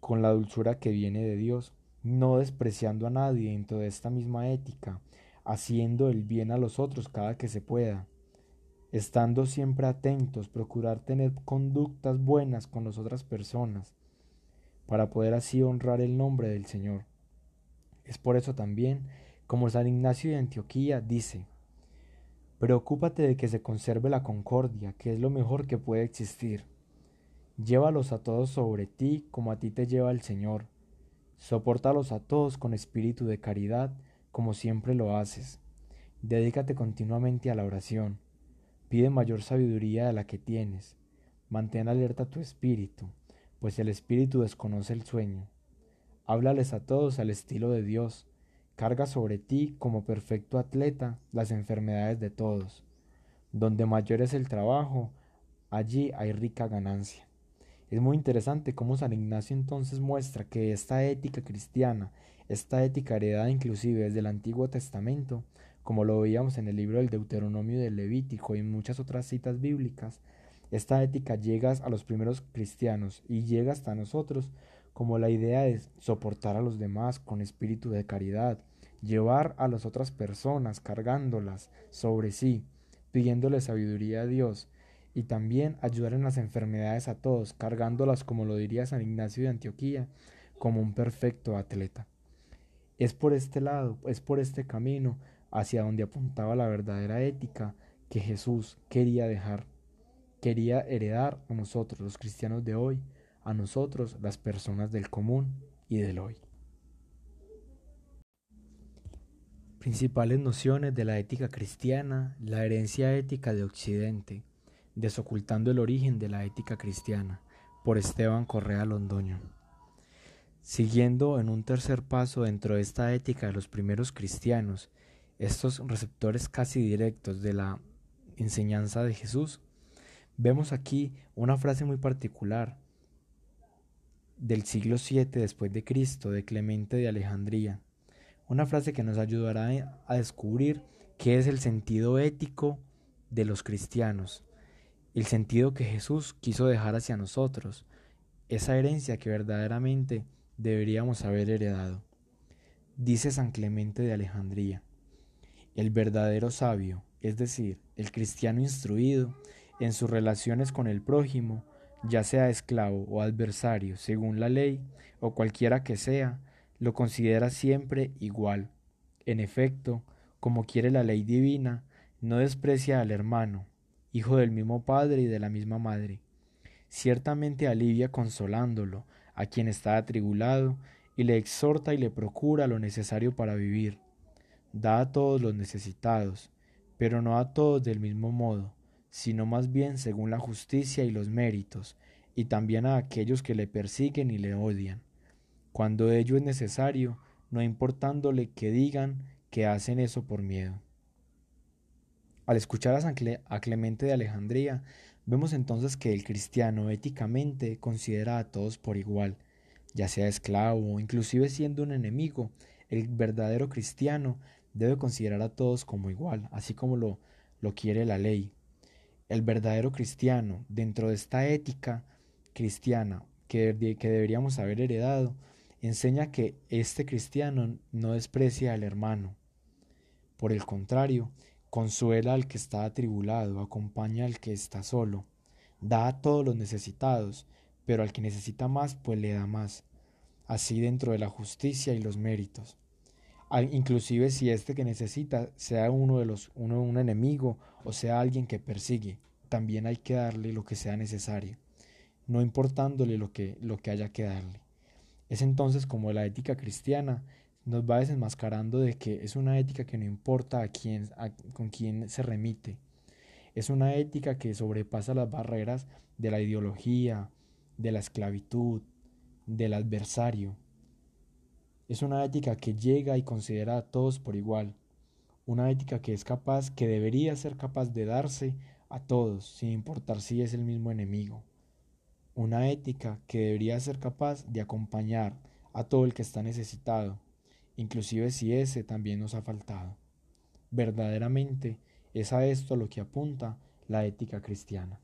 con 0.00 0.22
la 0.22 0.30
dulzura 0.30 0.78
que 0.78 0.90
viene 0.90 1.22
de 1.22 1.36
Dios, 1.36 1.72
no 2.02 2.38
despreciando 2.38 3.06
a 3.06 3.10
nadie 3.10 3.50
dentro 3.50 3.78
de 3.78 3.86
esta 3.86 4.10
misma 4.10 4.48
ética, 4.48 5.00
haciendo 5.44 6.08
el 6.08 6.22
bien 6.22 6.50
a 6.50 6.58
los 6.58 6.78
otros 6.78 7.08
cada 7.08 7.36
que 7.36 7.48
se 7.48 7.60
pueda, 7.60 8.06
estando 8.92 9.46
siempre 9.46 9.86
atentos, 9.86 10.48
procurar 10.48 11.00
tener 11.00 11.32
conductas 11.44 12.18
buenas 12.18 12.66
con 12.66 12.84
las 12.84 12.98
otras 12.98 13.24
personas, 13.24 13.94
para 14.86 15.10
poder 15.10 15.34
así 15.34 15.62
honrar 15.62 16.00
el 16.00 16.16
nombre 16.16 16.48
del 16.48 16.66
Señor. 16.66 17.04
Es 18.04 18.18
por 18.18 18.36
eso 18.36 18.54
también, 18.54 19.06
como 19.46 19.70
San 19.70 19.86
Ignacio 19.86 20.30
de 20.30 20.36
Antioquía 20.36 21.00
dice, 21.00 21.46
Preocúpate 22.60 23.22
de 23.22 23.36
que 23.36 23.48
se 23.48 23.62
conserve 23.62 24.10
la 24.10 24.22
concordia, 24.22 24.92
que 24.98 25.14
es 25.14 25.18
lo 25.18 25.30
mejor 25.30 25.66
que 25.66 25.78
puede 25.78 26.02
existir. 26.02 26.64
Llévalos 27.56 28.12
a 28.12 28.22
todos 28.22 28.50
sobre 28.50 28.86
ti 28.86 29.26
como 29.30 29.50
a 29.50 29.58
ti 29.58 29.70
te 29.70 29.86
lleva 29.86 30.10
el 30.10 30.20
Señor. 30.20 30.66
Sopórtalos 31.40 32.12
a 32.12 32.20
todos 32.20 32.58
con 32.58 32.74
espíritu 32.74 33.24
de 33.24 33.40
caridad, 33.40 33.94
como 34.30 34.52
siempre 34.52 34.94
lo 34.94 35.16
haces. 35.16 35.58
Dedícate 36.20 36.74
continuamente 36.74 37.50
a 37.50 37.54
la 37.54 37.64
oración. 37.64 38.18
Pide 38.90 39.08
mayor 39.08 39.42
sabiduría 39.42 40.06
de 40.06 40.12
la 40.12 40.26
que 40.26 40.36
tienes. 40.36 40.96
Mantén 41.48 41.88
alerta 41.88 42.26
tu 42.26 42.40
espíritu, 42.40 43.06
pues 43.58 43.78
el 43.78 43.88
espíritu 43.88 44.42
desconoce 44.42 44.92
el 44.92 45.02
sueño. 45.02 45.48
Háblales 46.26 46.74
a 46.74 46.80
todos 46.80 47.18
al 47.18 47.30
estilo 47.30 47.70
de 47.70 47.82
Dios. 47.82 48.28
Carga 48.76 49.06
sobre 49.06 49.38
ti, 49.38 49.76
como 49.78 50.04
perfecto 50.04 50.58
atleta, 50.58 51.18
las 51.32 51.50
enfermedades 51.52 52.20
de 52.20 52.28
todos. 52.28 52.84
Donde 53.50 53.86
mayor 53.86 54.20
es 54.20 54.34
el 54.34 54.46
trabajo, 54.48 55.10
allí 55.70 56.12
hay 56.14 56.32
rica 56.32 56.68
ganancia. 56.68 57.29
Es 57.90 58.00
muy 58.00 58.16
interesante 58.16 58.72
cómo 58.72 58.96
San 58.96 59.12
Ignacio 59.12 59.56
entonces 59.56 59.98
muestra 59.98 60.44
que 60.44 60.72
esta 60.72 61.04
ética 61.04 61.42
cristiana, 61.42 62.12
esta 62.48 62.84
ética 62.84 63.16
heredada 63.16 63.50
inclusive 63.50 64.04
desde 64.04 64.20
el 64.20 64.26
Antiguo 64.26 64.70
Testamento, 64.70 65.42
como 65.82 66.04
lo 66.04 66.20
veíamos 66.20 66.56
en 66.58 66.68
el 66.68 66.76
libro 66.76 66.98
del 66.98 67.10
Deuteronomio 67.10 67.80
del 67.80 67.96
Levítico 67.96 68.54
y 68.54 68.60
en 68.60 68.70
muchas 68.70 69.00
otras 69.00 69.26
citas 69.26 69.60
bíblicas, 69.60 70.20
esta 70.70 71.02
ética 71.02 71.34
llega 71.34 71.72
a 71.72 71.90
los 71.90 72.04
primeros 72.04 72.42
cristianos 72.52 73.24
y 73.26 73.42
llega 73.42 73.72
hasta 73.72 73.96
nosotros 73.96 74.52
como 74.92 75.18
la 75.18 75.30
idea 75.30 75.62
de 75.62 75.80
soportar 75.98 76.56
a 76.56 76.62
los 76.62 76.78
demás 76.78 77.18
con 77.18 77.40
espíritu 77.40 77.90
de 77.90 78.06
caridad, 78.06 78.60
llevar 79.02 79.56
a 79.58 79.66
las 79.66 79.84
otras 79.84 80.12
personas 80.12 80.78
cargándolas 80.78 81.70
sobre 81.90 82.30
sí, 82.30 82.62
pidiéndole 83.10 83.60
sabiduría 83.60 84.22
a 84.22 84.26
Dios, 84.26 84.68
y 85.14 85.24
también 85.24 85.76
ayudar 85.80 86.12
en 86.12 86.22
las 86.22 86.36
enfermedades 86.36 87.08
a 87.08 87.16
todos, 87.16 87.52
cargándolas, 87.52 88.24
como 88.24 88.44
lo 88.44 88.56
diría 88.56 88.86
San 88.86 89.02
Ignacio 89.02 89.42
de 89.42 89.48
Antioquía, 89.48 90.08
como 90.58 90.80
un 90.80 90.92
perfecto 90.92 91.56
atleta. 91.56 92.06
Es 92.98 93.14
por 93.14 93.32
este 93.32 93.60
lado, 93.60 93.98
es 94.06 94.20
por 94.20 94.38
este 94.38 94.66
camino 94.66 95.18
hacia 95.50 95.82
donde 95.82 96.02
apuntaba 96.02 96.54
la 96.54 96.68
verdadera 96.68 97.22
ética 97.22 97.74
que 98.08 98.20
Jesús 98.20 98.78
quería 98.88 99.26
dejar, 99.26 99.66
quería 100.40 100.80
heredar 100.80 101.40
a 101.48 101.54
nosotros, 101.54 102.00
los 102.00 102.18
cristianos 102.18 102.64
de 102.64 102.74
hoy, 102.74 103.00
a 103.42 103.54
nosotros, 103.54 104.16
las 104.20 104.36
personas 104.36 104.92
del 104.92 105.08
común 105.08 105.54
y 105.88 105.98
del 105.98 106.18
hoy. 106.18 106.36
Principales 109.78 110.38
nociones 110.38 110.94
de 110.94 111.06
la 111.06 111.18
ética 111.18 111.48
cristiana, 111.48 112.36
la 112.38 112.64
herencia 112.66 113.16
ética 113.16 113.54
de 113.54 113.64
Occidente, 113.64 114.44
Desocultando 114.94 115.70
el 115.70 115.78
origen 115.78 116.18
de 116.18 116.28
la 116.28 116.44
ética 116.44 116.76
cristiana, 116.76 117.40
por 117.84 117.96
Esteban 117.96 118.44
Correa 118.44 118.84
Londoño. 118.84 119.38
Siguiendo 120.62 121.40
en 121.40 121.48
un 121.48 121.64
tercer 121.64 122.02
paso 122.02 122.42
dentro 122.42 122.74
de 122.74 122.82
esta 122.82 123.14
ética 123.14 123.46
de 123.46 123.52
los 123.52 123.68
primeros 123.68 124.12
cristianos, 124.12 124.90
estos 125.38 125.80
receptores 125.86 126.48
casi 126.48 126.80
directos 126.80 127.40
de 127.40 127.54
la 127.54 127.80
enseñanza 128.36 129.02
de 129.02 129.14
Jesús, 129.14 129.60
vemos 130.36 130.72
aquí 130.72 131.14
una 131.34 131.56
frase 131.56 131.84
muy 131.84 131.96
particular 131.96 132.76
del 134.36 134.64
siglo 134.64 134.96
VII 134.96 135.24
después 135.24 135.72
de 135.72 135.84
Cristo 135.84 136.30
de 136.30 136.44
Clemente 136.44 136.96
de 136.96 137.08
Alejandría, 137.08 137.80
una 138.48 138.66
frase 138.66 138.92
que 138.92 139.02
nos 139.02 139.16
ayudará 139.16 140.02
a 140.06 140.14
descubrir 140.16 140.82
qué 141.16 141.38
es 141.38 141.46
el 141.46 141.60
sentido 141.60 142.18
ético 142.18 142.78
de 143.30 143.44
los 143.44 143.62
cristianos 143.62 144.44
el 145.14 145.26
sentido 145.26 145.74
que 145.74 145.84
Jesús 145.84 146.34
quiso 146.40 146.66
dejar 146.66 146.94
hacia 146.94 147.16
nosotros, 147.16 147.84
esa 148.48 148.76
herencia 148.76 149.16
que 149.16 149.30
verdaderamente 149.30 150.24
deberíamos 150.56 151.24
haber 151.24 151.50
heredado. 151.50 152.02
Dice 152.96 153.30
San 153.30 153.50
Clemente 153.50 154.02
de 154.02 154.12
Alejandría, 154.12 154.82
el 155.74 155.90
verdadero 155.90 156.50
sabio, 156.50 157.02
es 157.20 157.36
decir, 157.36 157.78
el 157.96 158.12
cristiano 158.12 158.60
instruido 158.60 159.34
en 159.80 159.92
sus 159.92 160.10
relaciones 160.10 160.72
con 160.72 160.86
el 160.86 161.00
prójimo, 161.00 161.64
ya 162.02 162.24
sea 162.24 162.50
esclavo 162.50 163.04
o 163.08 163.22
adversario, 163.22 163.96
según 163.96 164.38
la 164.38 164.48
ley, 164.48 164.80
o 165.20 165.34
cualquiera 165.34 165.82
que 165.82 165.96
sea, 165.96 166.40
lo 166.78 166.92
considera 166.92 167.50
siempre 167.50 168.12
igual. 168.20 168.70
En 169.26 169.40
efecto, 169.40 170.02
como 170.38 170.64
quiere 170.64 170.90
la 170.90 171.02
ley 171.02 171.22
divina, 171.22 171.84
no 172.20 172.38
desprecia 172.38 173.00
al 173.00 173.10
hermano, 173.10 173.66
hijo 174.12 174.36
del 174.36 174.50
mismo 174.50 174.84
padre 174.84 175.22
y 175.22 175.26
de 175.26 175.38
la 175.38 175.50
misma 175.50 175.78
madre. 175.78 176.20
Ciertamente 176.88 177.68
alivia 177.68 178.10
consolándolo 178.10 179.04
a 179.34 179.46
quien 179.46 179.68
está 179.68 179.96
atribulado 179.96 180.76
y 181.16 181.24
le 181.24 181.36
exhorta 181.36 181.94
y 181.94 181.98
le 181.98 182.10
procura 182.10 182.66
lo 182.66 182.78
necesario 182.78 183.34
para 183.34 183.54
vivir. 183.54 183.98
Da 184.72 185.00
a 185.00 185.12
todos 185.12 185.40
los 185.40 185.54
necesitados, 185.54 186.50
pero 186.98 187.22
no 187.22 187.38
a 187.38 187.52
todos 187.52 187.82
del 187.82 188.00
mismo 188.00 188.32
modo, 188.32 188.74
sino 189.10 189.46
más 189.46 189.72
bien 189.72 189.98
según 189.98 190.30
la 190.30 190.38
justicia 190.38 191.04
y 191.04 191.10
los 191.10 191.28
méritos, 191.28 191.96
y 192.34 192.44
también 192.44 192.86
a 192.86 192.96
aquellos 192.96 193.42
que 193.42 193.54
le 193.54 193.66
persiguen 193.66 194.30
y 194.30 194.38
le 194.38 194.54
odian, 194.54 195.02
cuando 195.72 196.10
ello 196.10 196.36
es 196.36 196.42
necesario, 196.42 197.18
no 197.50 197.62
importándole 197.62 198.50
que 198.50 198.70
digan 198.70 199.24
que 199.50 199.66
hacen 199.66 199.98
eso 199.98 200.22
por 200.24 200.42
miedo. 200.42 200.80
Al 202.50 202.56
escuchar 202.56 202.96
a, 202.96 203.60
Clemente 203.60 204.06
de 204.06 204.12
Alejandría, 204.12 204.82
vemos 205.24 205.52
entonces 205.52 205.96
que 205.96 206.12
el 206.12 206.24
cristiano 206.24 206.90
éticamente 206.90 207.78
considera 207.78 208.38
a 208.38 208.50
todos 208.50 208.76
por 208.76 208.96
igual, 208.96 209.36
ya 209.94 210.08
sea 210.08 210.26
esclavo 210.26 210.94
o 210.94 210.98
inclusive 210.98 211.48
siendo 211.48 211.84
un 211.84 211.92
enemigo, 211.92 212.50
el 212.88 213.06
verdadero 213.06 213.68
cristiano 213.68 214.36
debe 214.74 214.96
considerar 214.96 215.42
a 215.42 215.50
todos 215.50 215.84
como 215.84 216.10
igual, 216.10 216.48
así 216.50 216.74
como 216.74 216.96
lo, 216.96 217.20
lo 217.60 217.76
quiere 217.76 218.04
la 218.04 218.18
ley. 218.18 218.52
El 219.28 219.42
verdadero 219.42 219.92
cristiano, 219.92 220.64
dentro 220.68 221.06
de 221.06 221.14
esta 221.14 221.46
ética 221.46 222.04
cristiana 222.52 223.22
que 223.46 223.74
deberíamos 223.74 224.58
haber 224.58 224.80
heredado, 224.80 225.36
enseña 225.82 226.32
que 226.32 226.56
este 226.68 227.06
cristiano 227.06 227.78
no 227.92 228.14
desprecia 228.14 228.74
al 228.74 228.82
hermano. 228.82 229.36
Por 230.36 230.50
el 230.50 230.64
contrario, 230.64 231.30
Consuela 231.70 232.34
al 232.34 232.48
que 232.48 232.58
está 232.58 232.84
atribulado, 232.84 233.60
acompaña 233.60 234.24
al 234.24 234.40
que 234.40 234.52
está 234.52 234.82
solo, 234.82 235.24
da 235.80 236.08
a 236.08 236.20
todos 236.20 236.44
los 236.44 236.56
necesitados, 236.56 237.46
pero 237.86 238.02
al 238.02 238.12
que 238.12 238.20
necesita 238.20 238.66
más, 238.66 238.96
pues 238.96 239.20
le 239.20 239.32
da 239.32 239.46
más, 239.46 239.84
así 240.48 240.80
dentro 240.80 241.12
de 241.12 241.18
la 241.18 241.28
justicia 241.28 241.94
y 241.94 242.00
los 242.00 242.16
méritos. 242.16 242.76
inclusive 243.70 244.30
si 244.30 244.50
este 244.50 244.74
que 244.74 244.84
necesita 244.84 245.50
sea 245.54 245.90
uno 245.92 246.18
de 246.18 246.24
los 246.24 246.50
uno 246.54 246.82
un 246.82 246.98
enemigo 246.98 247.56
o 247.84 247.92
sea 247.92 248.20
alguien 248.20 248.46
que 248.46 248.58
persigue, 248.58 249.18
también 249.48 249.86
hay 249.86 249.96
que 249.96 250.14
darle 250.14 250.52
lo 250.52 250.64
que 250.64 250.74
sea 250.74 250.96
necesario, 250.96 251.56
no 252.26 252.42
importándole 252.42 253.16
lo 253.16 253.32
que 253.32 253.56
lo 253.60 253.76
que 253.76 253.92
haya 253.92 254.12
que 254.12 254.24
darle. 254.24 254.60
Es 255.28 255.42
entonces 255.42 255.86
como 255.86 256.12
la 256.12 256.26
ética 256.26 256.56
cristiana 256.56 257.22
nos 257.70 257.88
va 257.88 258.00
desenmascarando 258.00 258.78
de 258.80 258.98
que 258.98 259.24
es 259.24 259.36
una 259.36 259.58
ética 259.58 259.86
que 259.86 259.96
no 259.96 260.04
importa 260.04 260.60
a 260.60 260.68
quién 260.68 261.08
con 261.52 261.70
quién 261.70 262.08
se 262.08 262.22
remite. 262.22 262.78
Es 263.54 263.70
una 263.70 263.94
ética 263.94 264.38
que 264.38 264.54
sobrepasa 264.54 265.14
las 265.14 265.30
barreras 265.30 265.86
de 266.18 266.30
la 266.30 266.40
ideología, 266.40 267.30
de 267.78 267.92
la 267.92 267.98
esclavitud, 268.00 268.82
del 269.46 269.74
adversario 269.74 270.56
es 271.90 272.02
una 272.02 272.24
ética 272.24 272.54
que 272.54 272.76
llega 272.76 273.18
y 273.18 273.24
considera 273.24 273.76
a 273.76 273.82
todos 273.82 274.20
por 274.20 274.36
igual. 274.36 274.76
Una 275.44 275.72
ética 275.72 276.00
que 276.00 276.12
es 276.12 276.22
capaz, 276.22 276.70
que 276.70 276.86
debería 276.86 277.34
ser 277.34 277.56
capaz 277.56 277.86
de 277.86 278.04
darse 278.04 278.54
a 278.88 279.00
todos, 279.00 279.44
sin 279.44 279.70
importar 279.70 280.20
si 280.20 280.40
es 280.40 280.54
el 280.54 280.60
mismo 280.60 280.92
enemigo. 280.92 281.42
Una 282.36 282.70
ética 282.70 283.18
que 283.26 283.40
debería 283.40 283.80
ser 283.80 283.98
capaz 283.98 284.46
de 284.46 284.60
acompañar 284.60 285.34
a 285.72 285.82
todo 285.82 286.04
el 286.04 286.14
que 286.14 286.22
está 286.22 286.44
necesitado, 286.44 287.18
inclusive 287.80 288.30
si 288.30 288.52
ese 288.52 288.84
también 288.84 289.20
nos 289.20 289.34
ha 289.34 289.40
faltado. 289.40 289.96
Verdaderamente 290.70 291.78
es 292.12 292.34
a 292.34 292.44
esto 292.44 292.74
a 292.74 292.76
lo 292.76 292.90
que 292.90 293.00
apunta 293.00 293.58
la 293.88 294.04
ética 294.04 294.42
cristiana. 294.42 295.00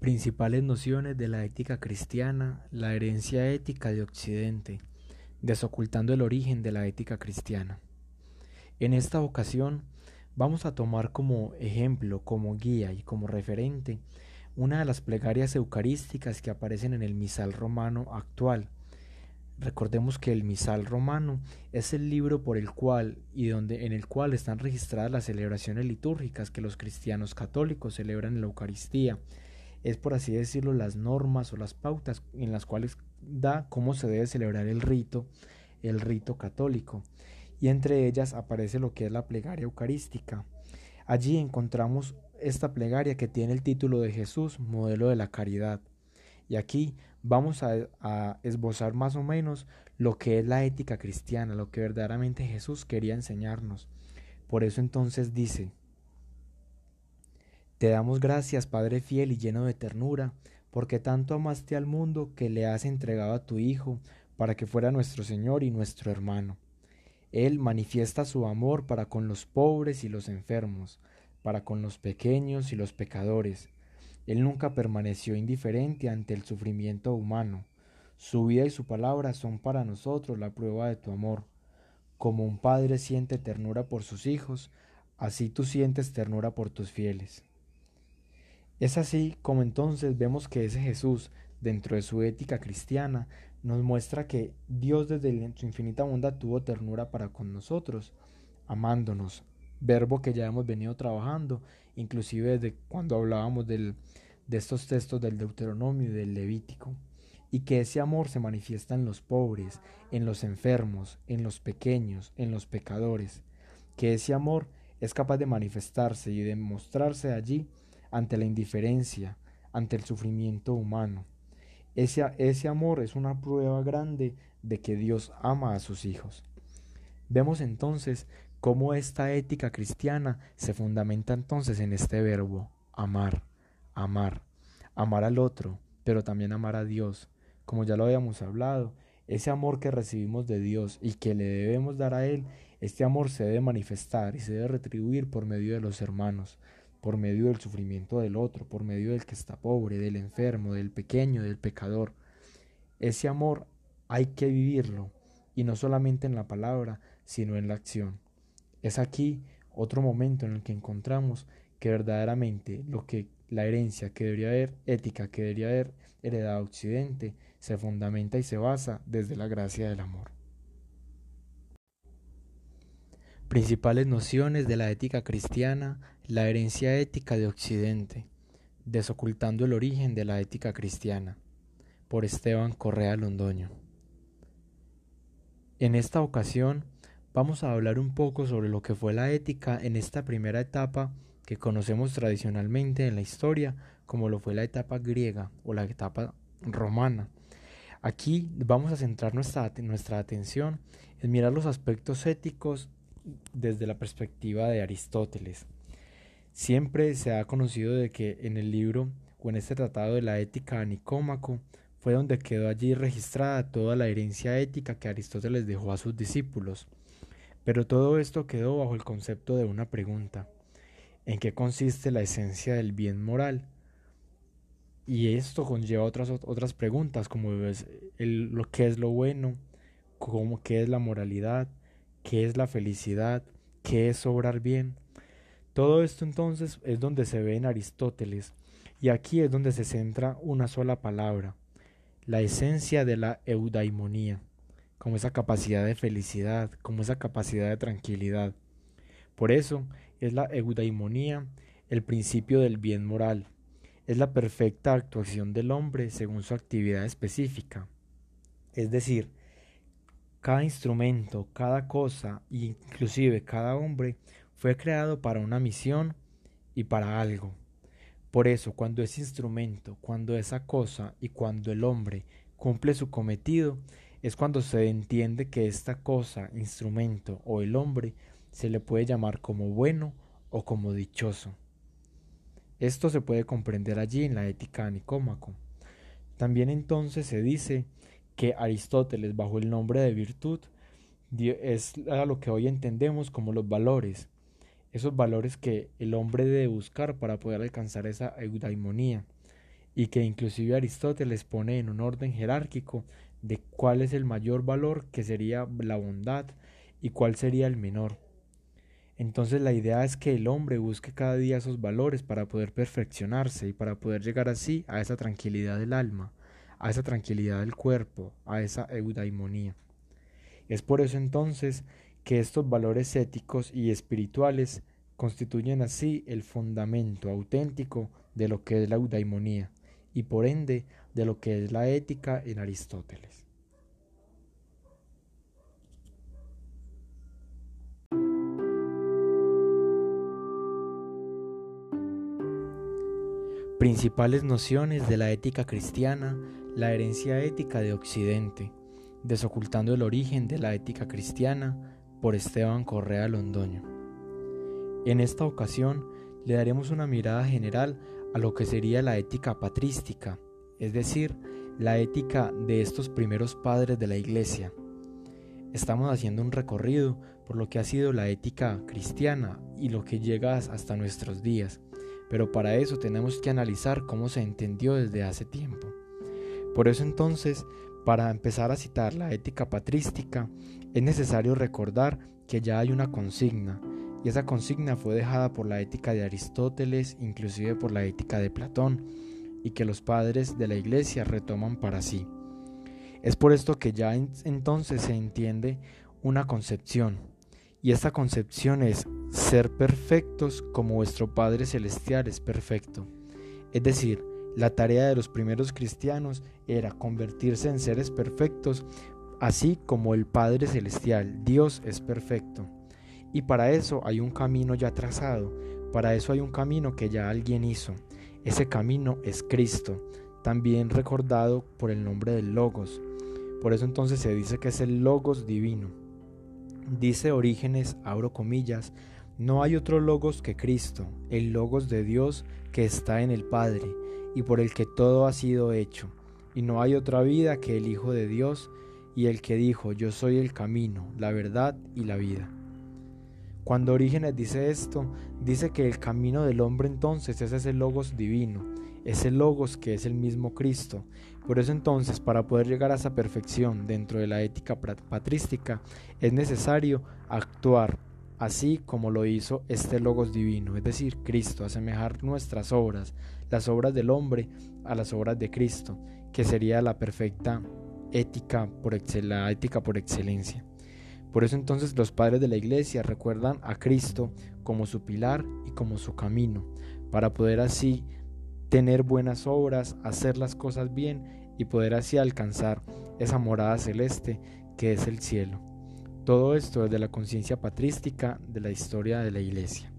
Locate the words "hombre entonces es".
446.60-447.52